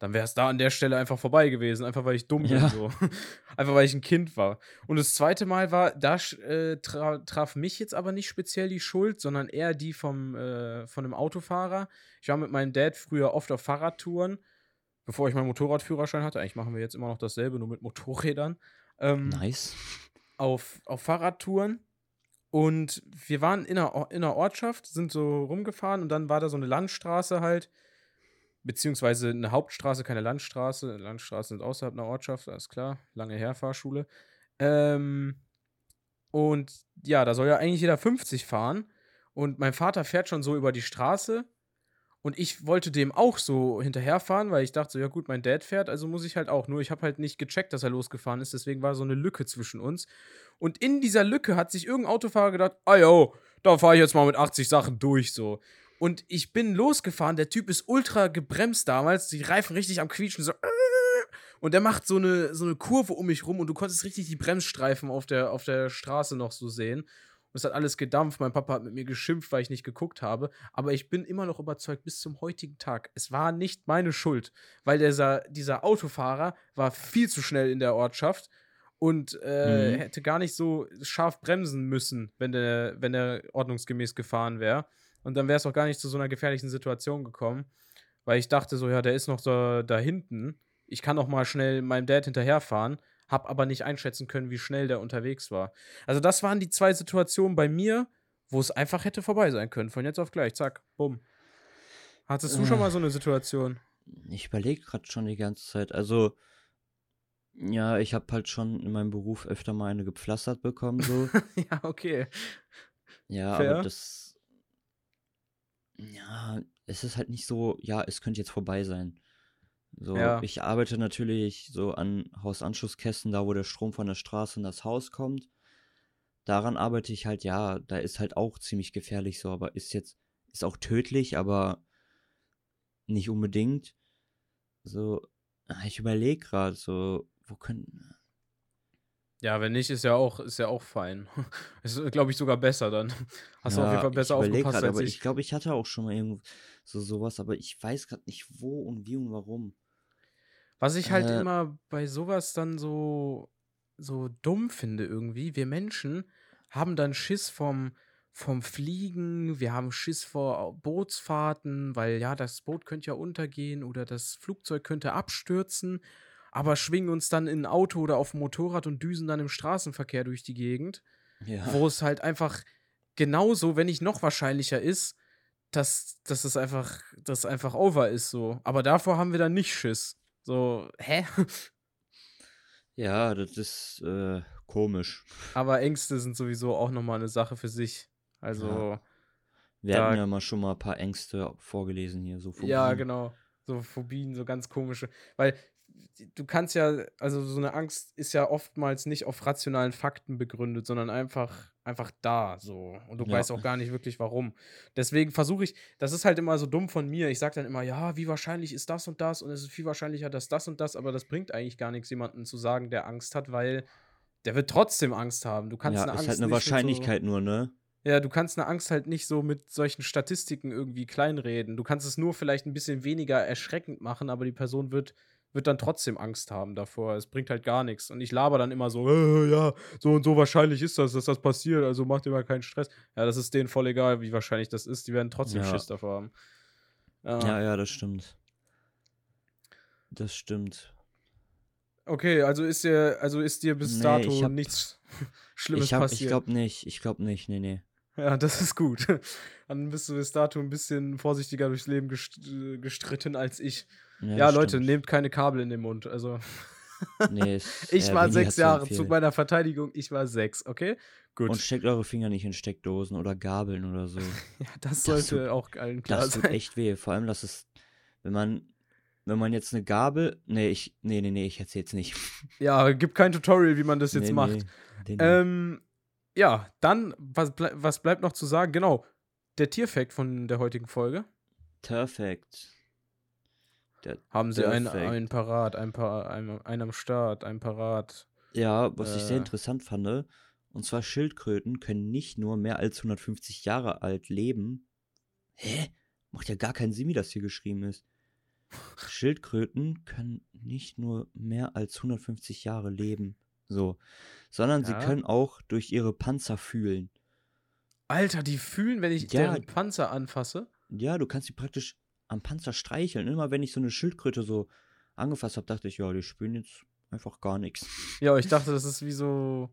[0.01, 2.53] dann wäre es da an der Stelle einfach vorbei gewesen, einfach weil ich dumm bin,
[2.53, 2.69] Ja.
[2.69, 2.89] so.
[3.55, 4.57] einfach weil ich ein Kind war.
[4.87, 8.79] Und das zweite Mal war, da äh, tra traf mich jetzt aber nicht speziell die
[8.79, 11.87] Schuld, sondern eher die vom, äh, von einem Autofahrer.
[12.19, 14.39] Ich war mit meinem Dad früher oft auf Fahrradtouren,
[15.05, 16.39] bevor ich meinen Motorradführerschein hatte.
[16.39, 18.57] Eigentlich machen wir jetzt immer noch dasselbe, nur mit Motorrädern.
[18.99, 19.75] Ähm, Nice.
[20.37, 21.85] auf, auf Fahrradtouren.
[22.49, 26.49] Und wir waren in einer, in einer Ortschaft, sind so rumgefahren und dann war da
[26.49, 27.69] so eine Landstraße halt,
[28.63, 30.97] beziehungsweise eine Hauptstraße, keine Landstraße.
[30.97, 32.99] Landstraßen sind außerhalb einer Ortschaft, alles klar.
[33.13, 34.05] Lange her, Fahrschule.
[34.59, 35.35] Ähm,
[36.31, 36.71] und
[37.03, 38.91] ja, da soll ja eigentlich jeder 50 fahren.
[39.33, 41.45] Und mein Vater fährt schon so über die Straße.
[42.23, 45.63] Und ich wollte dem auch so hinterherfahren, weil ich dachte so, ja gut, mein Dad
[45.63, 46.67] fährt, also muss ich halt auch.
[46.67, 48.53] Nur ich habe halt nicht gecheckt, dass er losgefahren ist.
[48.53, 50.05] Deswegen war so eine Lücke zwischen uns.
[50.59, 54.13] Und in dieser Lücke hat sich irgendein Autofahrer gedacht, ah jo, da fahre ich jetzt
[54.13, 55.59] mal mit 80 Sachen durch so.
[56.01, 60.43] Und ich bin losgefahren, der Typ ist ultra gebremst damals, die Reifen richtig am Quietschen,
[60.43, 60.51] so.
[61.59, 64.25] Und der macht so eine, so eine Kurve um mich rum und du konntest richtig
[64.27, 67.01] die Bremsstreifen auf der, auf der Straße noch so sehen.
[67.01, 68.39] Und es hat alles gedampft.
[68.39, 70.49] Mein Papa hat mit mir geschimpft, weil ich nicht geguckt habe.
[70.73, 74.53] Aber ich bin immer noch überzeugt, bis zum heutigen Tag, es war nicht meine Schuld,
[74.85, 78.49] weil dieser, dieser Autofahrer war viel zu schnell in der Ortschaft
[78.97, 79.99] und äh, Mhm.
[79.99, 84.87] hätte gar nicht so scharf bremsen müssen, wenn der, wenn der ordnungsgemäß gefahren wäre.
[85.23, 87.65] Und dann wäre es auch gar nicht zu so einer gefährlichen Situation gekommen,
[88.25, 90.59] weil ich dachte so, ja, der ist noch da, da hinten.
[90.87, 94.87] Ich kann noch mal schnell meinem Dad hinterherfahren, hab aber nicht einschätzen können, wie schnell
[94.87, 95.71] der unterwegs war.
[96.05, 98.07] Also das waren die zwei Situationen bei mir,
[98.49, 99.89] wo es einfach hätte vorbei sein können.
[99.89, 101.21] Von jetzt auf gleich, zack, bumm.
[102.27, 102.81] Hattest du schon Äh.
[102.81, 103.79] mal so eine Situation?
[104.29, 105.91] Ich überlege gerade schon die ganze Zeit.
[105.93, 106.35] Also,
[107.53, 111.29] ja, ich habe halt schon in meinem Beruf öfter mal eine gepflastert bekommen, so.
[111.55, 112.27] ja, okay.
[113.27, 113.71] Ja, Fair.
[113.75, 114.30] aber das.
[116.09, 119.19] Ja, es ist halt nicht so, ja, es könnte jetzt vorbei sein.
[119.97, 120.41] So, Ja.
[120.41, 124.83] ich arbeite natürlich so an Hausanschlusskästen, da wo der Strom von der Straße in das
[124.83, 125.49] Haus kommt.
[126.45, 130.17] Daran arbeite ich halt, ja, da ist halt auch ziemlich gefährlich so, aber ist jetzt,
[130.51, 131.83] ist auch tödlich, aber
[133.05, 133.93] nicht unbedingt.
[134.83, 135.21] So,
[135.67, 138.15] ah, ich überlege gerade, so, wo können.
[139.43, 141.27] Ja, wenn nicht, ist ja auch, ist ja auch fein.
[141.83, 143.11] ist, glaube ich, sogar besser dann.
[143.63, 145.11] Hast du auf Ja, jeden Fall besser ich aufgepasst grad, als aber ich.
[145.15, 146.41] ich glaube, ich hatte auch schon mal irgendwo
[146.83, 149.75] so sowas, aber ich weiß gerade nicht wo und wie und warum.
[150.79, 151.41] Was ich halt Äh.
[151.41, 153.51] immer bei sowas dann so,
[153.97, 156.29] so dumm finde irgendwie, wir Menschen
[156.69, 157.95] haben dann Schiss vom,
[158.31, 164.05] vom Fliegen, wir haben Schiss vor Bootsfahrten, weil ja, das Boot könnte ja untergehen oder
[164.05, 166.01] das Flugzeug könnte abstürzen,
[166.51, 169.49] aber schwingen uns dann in ein Auto oder auf ein Motorrad und düsen dann im
[169.49, 171.01] Straßenverkehr durch die Gegend,
[171.45, 171.71] Ja.
[171.73, 172.61] wo es halt einfach
[173.15, 175.15] genauso, wenn nicht noch wahrscheinlicher ist,
[175.71, 178.59] dass, dass es einfach, dass einfach over ist so.
[178.63, 180.17] Aber davor haben wir dann nicht Schiss.
[180.43, 181.25] So, hä?
[182.95, 185.23] Ja, das ist äh, komisch.
[185.53, 188.09] Aber Ängste sind sowieso auch nochmal eine Sache für sich.
[188.41, 188.99] Also,
[189.81, 192.97] Wir Da- hatten ja mal schon mal ein paar Ängste vorgelesen hier, so ja, Phobien.
[192.97, 193.33] genau.
[193.65, 195.09] So Phobien, so ganz komische.
[195.37, 195.55] Weil
[196.35, 200.85] du kannst ja, also so eine Angst ist ja oftmals nicht auf rationalen Fakten begründet,
[200.85, 202.99] sondern einfach, einfach da so.
[203.07, 203.33] Und du Ja.
[203.33, 204.53] weißt auch gar nicht wirklich warum.
[204.95, 207.29] Deswegen versuche ich, das ist halt immer so dumm von mir.
[207.29, 209.41] Ich sage dann immer, ja, wie wahrscheinlich ist das und das?
[209.41, 212.09] Und es ist viel wahrscheinlicher, dass das und das, aber das bringt eigentlich gar nichts,
[212.09, 213.85] jemanden zu sagen, der Angst hat, weil
[214.45, 215.69] der wird trotzdem Angst haben.
[215.69, 217.71] Du kannst Ja, eine ist Angst halt eine nicht mit so- Wahrscheinlichkeit nur, ne?
[218.03, 221.77] Ja, du kannst eine Angst halt nicht so mit solchen Statistiken irgendwie kleinreden.
[221.77, 225.13] Du kannst es nur vielleicht ein bisschen weniger erschreckend machen, aber die Person wird,
[225.53, 227.15] wird dann trotzdem Angst haben davor.
[227.15, 228.09] Es bringt halt gar nichts.
[228.11, 231.25] Und ich laber dann immer so, äh, ja, so und so wahrscheinlich ist das, dass
[231.25, 232.87] das passiert, also macht dir mal keinen Stress.
[233.15, 235.07] Ja, das ist denen voll egal, wie wahrscheinlich das ist.
[235.07, 235.69] Die werden trotzdem Ja.
[235.69, 236.31] Schiss davor haben.
[237.23, 237.39] Ja.
[237.47, 238.37] Ja, ja, das stimmt.
[240.09, 240.93] Das stimmt.
[242.05, 244.99] Okay, also ist dir, also ist dir bis Nee, dato ich hab- nichts
[245.55, 246.29] Schlimmes Ich, hab, ich passiert.
[246.29, 246.87] glaube nicht.
[246.87, 247.47] Ich glaube nicht.
[247.47, 247.81] Nee, nee.
[248.17, 249.07] Ja, das ist gut.
[249.67, 253.85] Dann bist du bis dato ein bisschen vorsichtiger durchs Leben gest äh, gestritten als ich.
[254.21, 254.85] Ja, das Leute, stimmt.
[254.85, 256.07] nehmt keine Kabel in den Mund.
[256.07, 256.39] Also,
[257.31, 259.91] Nee, ist ich eher war weniger sechs Jahre zu meiner Verteidigung.
[259.93, 260.97] Ich war sechs, okay?
[261.35, 261.49] Gut.
[261.49, 264.19] Und steckt eure Finger nicht in Steckdosen oder Gabeln oder so.
[264.59, 266.53] ja, das das sollte tut- auch allen klar Das tut sein.
[266.53, 266.95] echt weh.
[266.95, 267.67] Vor allem, dass es,
[268.23, 268.61] wenn man,
[269.25, 272.15] wenn man jetzt eine Gabel, nee, ich, nee, nee, nee, ich erzähl's nicht.
[272.59, 274.65] Ja, gibt kein Tutorial, wie man das jetzt nee, macht.
[275.07, 275.17] Nee.
[275.19, 275.81] Ähm,
[276.35, 278.71] ja, dann, was, blei was bleibt noch zu sagen?
[278.71, 279.05] Genau,
[279.57, 281.25] der Tierfact von der heutigen Folge.
[281.81, 282.67] Perfekt.
[284.29, 288.27] Haben sie einen, einen parat, ein paar, einen, einen am Start, ein parat.
[288.53, 289.39] Ja, was ich sehr Äh.
[289.39, 290.25] interessant fand,
[290.73, 294.87] und zwar Schildkröten können nicht nur mehr als 150 Jahre alt leben.
[295.55, 295.89] Hä?
[296.31, 298.05] Macht ja gar keinen Sinn, wie das hier geschrieben ist.
[298.97, 303.35] Schildkröten können nicht nur mehr als 150 Jahre leben.
[303.67, 303.97] So.
[304.49, 304.99] Sondern sie Ja.
[304.99, 307.09] können auch durch ihre Panzer fühlen.
[308.07, 309.41] Alter, die fühlen, wenn ich Ja.
[309.41, 310.67] deren Panzer anfasse.
[310.89, 311.97] Ja, du kannst sie praktisch
[312.31, 313.27] am Panzer streicheln.
[313.27, 314.67] Immer wenn ich so eine Schildkröte so
[315.15, 317.85] angefasst habe, dachte ich, ja, die spüren jetzt einfach gar nichts.
[318.21, 319.69] Ja, ich dachte, das ist wie so.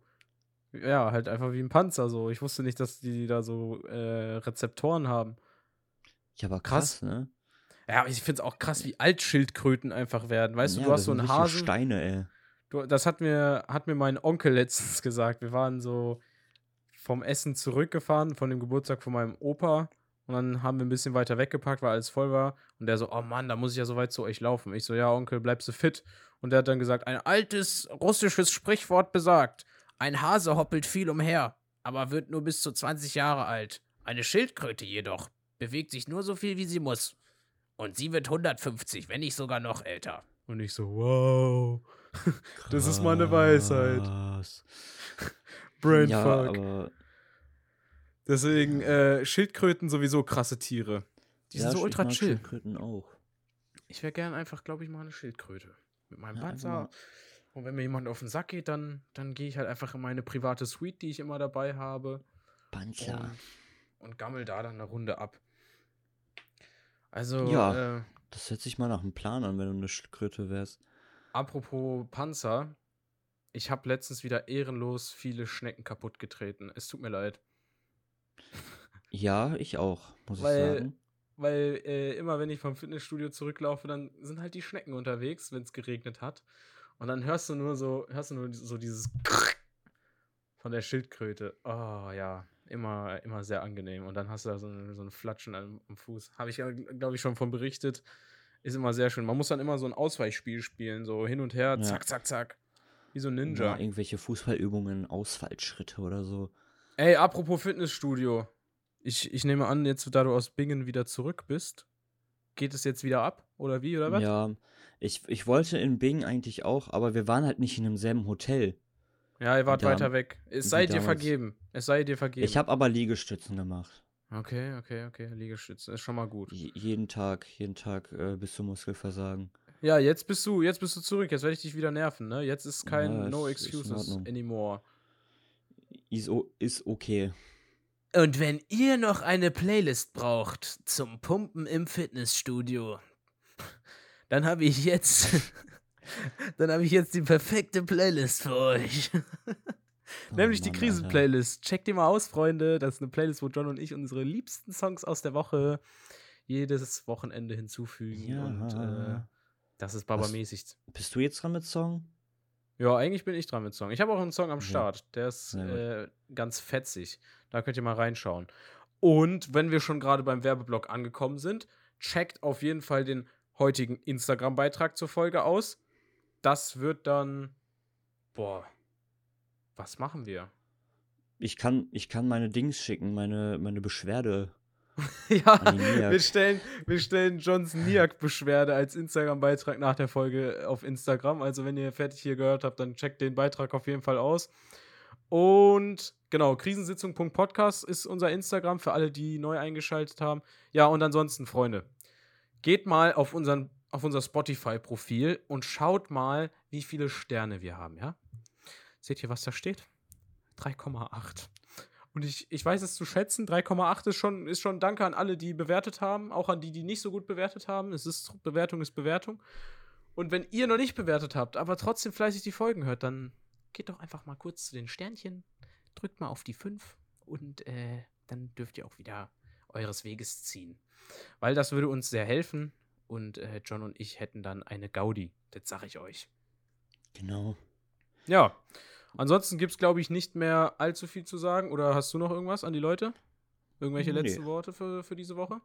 [0.73, 2.29] Ja, halt einfach wie ein Panzer so.
[2.31, 5.37] Ich wusste nicht, dass die da so äh, Rezeptoren haben.
[6.37, 6.99] Ja, aber Krass.
[6.99, 7.29] krass, ne?
[7.89, 10.57] Ja, aber ich finde es auch krass, wie alt Schildkröten einfach werden.
[10.57, 11.59] Weißt du, ja, du hast das so einen Hasen.
[11.61, 12.25] Steine, ey.
[12.69, 15.41] Du, das hat mir, hat mir mein Onkel letztens gesagt.
[15.41, 16.21] Wir waren so
[16.99, 19.89] vom Essen zurückgefahren, von dem Geburtstag von meinem Opa.
[20.29, 22.55] Und dann haben wir ein bisschen weiter weggepackt, weil alles voll war.
[22.79, 24.74] Und der so, oh Mann, da muss ich ja so weit zu euch laufen.
[24.74, 26.05] Ich so, ja, Onkel, bleibst du fit?
[26.43, 29.64] Und der hat dann gesagt, ein altes russisches Sprichwort besagt,
[29.99, 33.81] ein Hase hoppelt viel umher, aber wird nur bis zu 20 Jahre alt.
[34.05, 37.16] Eine Schildkröte jedoch bewegt sich nur so viel, wie sie muss.
[37.76, 40.24] Und sie wird 150, wenn nicht sogar noch älter.
[40.47, 41.81] Und ich so, wow.
[42.70, 44.03] Das ist mal eine Weisheit.
[45.81, 46.11] Brainfuck.
[46.11, 46.91] Ja, aber
[48.29, 51.05] Deswegen, äh, Schildkröten sowieso krasse Tiere.
[51.53, 52.29] Die ja, sind so ultra chill.
[52.29, 53.09] Schildkröten auch.
[53.87, 55.74] Ich wäre gern einfach, glaube ich, mal eine Schildkröte.
[56.11, 56.68] Mit meinem Ja, Panzer.
[56.68, 56.89] mal-
[57.55, 60.01] Und wenn mir jemand auf den Sack geht, dann, dann gehe ich halt einfach in
[60.03, 62.22] meine private Suite, die ich immer dabei habe.
[62.70, 63.33] Panzer.
[63.99, 65.41] Und, und gammel da dann eine Runde ab.
[67.11, 67.97] Also, Ja.
[67.99, 70.81] äh, Das hört sich mal nach einem Plan an, wenn du eine Schildkröte wärst.
[71.33, 72.74] apropos Panzer.
[73.53, 76.70] Ich habe letztens wieder ehrenlos viele Schnecken kaputt getreten.
[76.74, 77.41] Es tut mir leid.
[79.11, 80.99] Ja, ich auch, muss Weil- ich sagen.
[81.41, 85.62] Weil äh, immer wenn ich vom Fitnessstudio zurücklaufe, dann sind halt die Schnecken unterwegs, wenn
[85.62, 86.43] es geregnet hat.
[86.99, 89.09] Und dann hörst du nur so, hörst du nur so dieses
[90.57, 91.57] von der Schildkröte.
[91.64, 94.05] Oh ja, immer, immer sehr angenehm.
[94.07, 96.32] Und dann hast du da so, ein- so ein Flatschen am, am Fuß.
[96.36, 98.03] Habe ich ja, glaube ich, schon von berichtet.
[98.64, 99.24] Ist immer sehr schön.
[99.24, 101.82] Man muss dann immer so ein Ausweichspiel spielen, so hin und her, Ja.
[101.82, 102.59] zack, zack, zack.
[103.12, 103.45] Wie so ein Ja.
[103.45, 103.78] Ninja.
[103.78, 106.51] irgendwelche Fußballübungen, Ausfallschritte oder so.
[106.99, 108.49] Ey, apropos Fitnessstudio.
[108.99, 111.86] Ich, ich nehme an, jetzt, da du aus Bingen wieder zurück bist,
[112.57, 113.46] geht es jetzt wieder ab?
[113.57, 114.20] Oder wie, oder was?
[114.20, 114.51] Ja,
[114.99, 118.74] ich, ich wollte in Bing eigentlich auch, aber wir waren halt nicht in demselben Hotel.
[119.38, 120.38] Ja, ihr wart Wie weiter weg.
[120.51, 121.57] Es sei dir vergeben.
[121.72, 122.44] Es sei dir vergeben.
[122.44, 124.03] Ich habe aber Liegestützen gemacht.
[124.32, 125.30] Okay, okay, okay.
[125.32, 126.51] Liegestütze ist schon mal gut.
[126.51, 129.53] J jeden Tag, jeden Tag äh, bis zum Muskelversagen.
[129.82, 131.30] Ja, jetzt bist du, jetzt bist du zurück.
[131.30, 132.42] Jetzt werde ich dich wieder nerven, ne?
[132.42, 134.82] Jetzt ist kein Ja, No Excuses anymore.
[136.11, 137.32] Ist, ist okay.
[138.14, 142.99] Und wenn ihr noch eine Playlist braucht zum Pumpen im Fitnessstudio,
[144.28, 145.28] dann habe ich jetzt,
[146.57, 149.11] dann habe ich jetzt die perfekte Playlist für euch.
[150.34, 151.62] Nämlich die Oh Mann, Krisen-Playlist.
[151.62, 152.78] Checkt die mal aus, Freunde.
[152.78, 155.80] Das ist eine Playlist, wo John und ich unsere liebsten Songs aus der Woche
[156.47, 158.28] jedes Wochenende hinzufügen.
[158.28, 158.45] Ja.
[158.47, 159.20] Und äh,
[159.76, 160.64] das ist babamäßig.
[160.64, 160.93] Alter.
[160.93, 162.09] Bist du jetzt dran mit Song?
[162.79, 163.91] Ja, eigentlich bin ich dran mit Song.
[163.91, 164.64] Ich habe auch einen Song am Ja.
[164.64, 165.05] Start.
[165.16, 165.62] Der ist gut.
[165.68, 167.18] äh, ganz fetzig.
[167.51, 168.47] Da könnt ihr mal reinschauen.
[169.01, 171.66] Und wenn wir schon gerade beim Werbeblock angekommen sind,
[171.99, 175.81] checkt auf jeden Fall den heutigen Instagram-Beitrag zur Folge aus.
[176.43, 177.55] Das wird dann.
[178.35, 178.64] Boah.
[179.76, 180.51] Was machen wir?
[181.39, 184.53] Ich kann, ich kann meine Dings schicken, meine, meine Beschwerde.
[185.28, 185.61] ja,
[186.11, 191.42] wir stellen, wir stellen Johns Niak-Beschwerde als Instagram-Beitrag nach der Folge auf Instagram.
[191.42, 194.51] Also, wenn ihr fertig hier gehört habt, dann checkt den Beitrag auf jeden Fall aus.
[195.28, 200.42] Und genau, krisensitzung.podcast ist unser Instagram für alle, die neu eingeschaltet haben.
[200.72, 201.84] Ja, und ansonsten, Freunde,
[202.62, 207.99] geht mal auf, unseren, auf unser Spotify-Profil und schaut mal, wie viele Sterne wir haben,
[207.99, 208.16] ja?
[209.01, 209.86] Seht ihr, was da steht?
[210.59, 211.49] 3,8.
[212.15, 215.37] Und ich, ich weiß es zu schätzen, 3,8 ist schon, ist schon Danke an alle,
[215.37, 217.93] die bewertet haben, auch an die, die nicht so gut bewertet haben.
[217.93, 219.43] Es ist, Bewertung ist Bewertung.
[220.15, 223.33] Und wenn ihr noch nicht bewertet habt, aber trotzdem fleißig die Folgen hört, dann
[223.73, 225.45] geht doch einfach mal kurz zu den Sternchen,
[225.95, 226.97] drückt mal auf die 5
[227.27, 229.31] und äh, dann dürft ihr auch wieder
[229.69, 230.79] eures Weges ziehen.
[231.41, 232.73] Weil das würde uns sehr helfen
[233.07, 236.29] und äh, John und ich hätten dann eine Gaudi, das sage ich euch.
[237.15, 237.57] Genau.
[238.27, 238.55] Ja,
[239.17, 241.73] ansonsten gibt es, glaube ich, nicht mehr allzu viel zu sagen.
[241.73, 243.13] Oder hast du noch irgendwas an die Leute?
[243.81, 244.21] Irgendwelche Nee.
[244.21, 245.61] letzten Worte für, für diese Woche?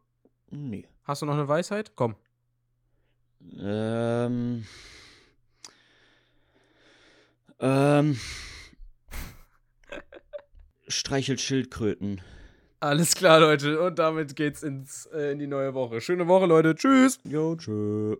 [0.50, 0.86] Nee.
[1.04, 1.92] Hast du noch eine Weisheit?
[1.96, 2.14] Komm.
[3.58, 4.64] Ähm.
[7.60, 8.18] Ähm.
[10.88, 12.20] Streichelt Schildkröten.
[12.80, 13.80] Alles klar, Leute.
[13.80, 16.00] Und damit geht's ins, äh, in die neue Woche.
[16.00, 16.74] Schöne Woche, Leute.
[16.74, 17.18] Tschüss.
[17.24, 18.16] Jo, tschö.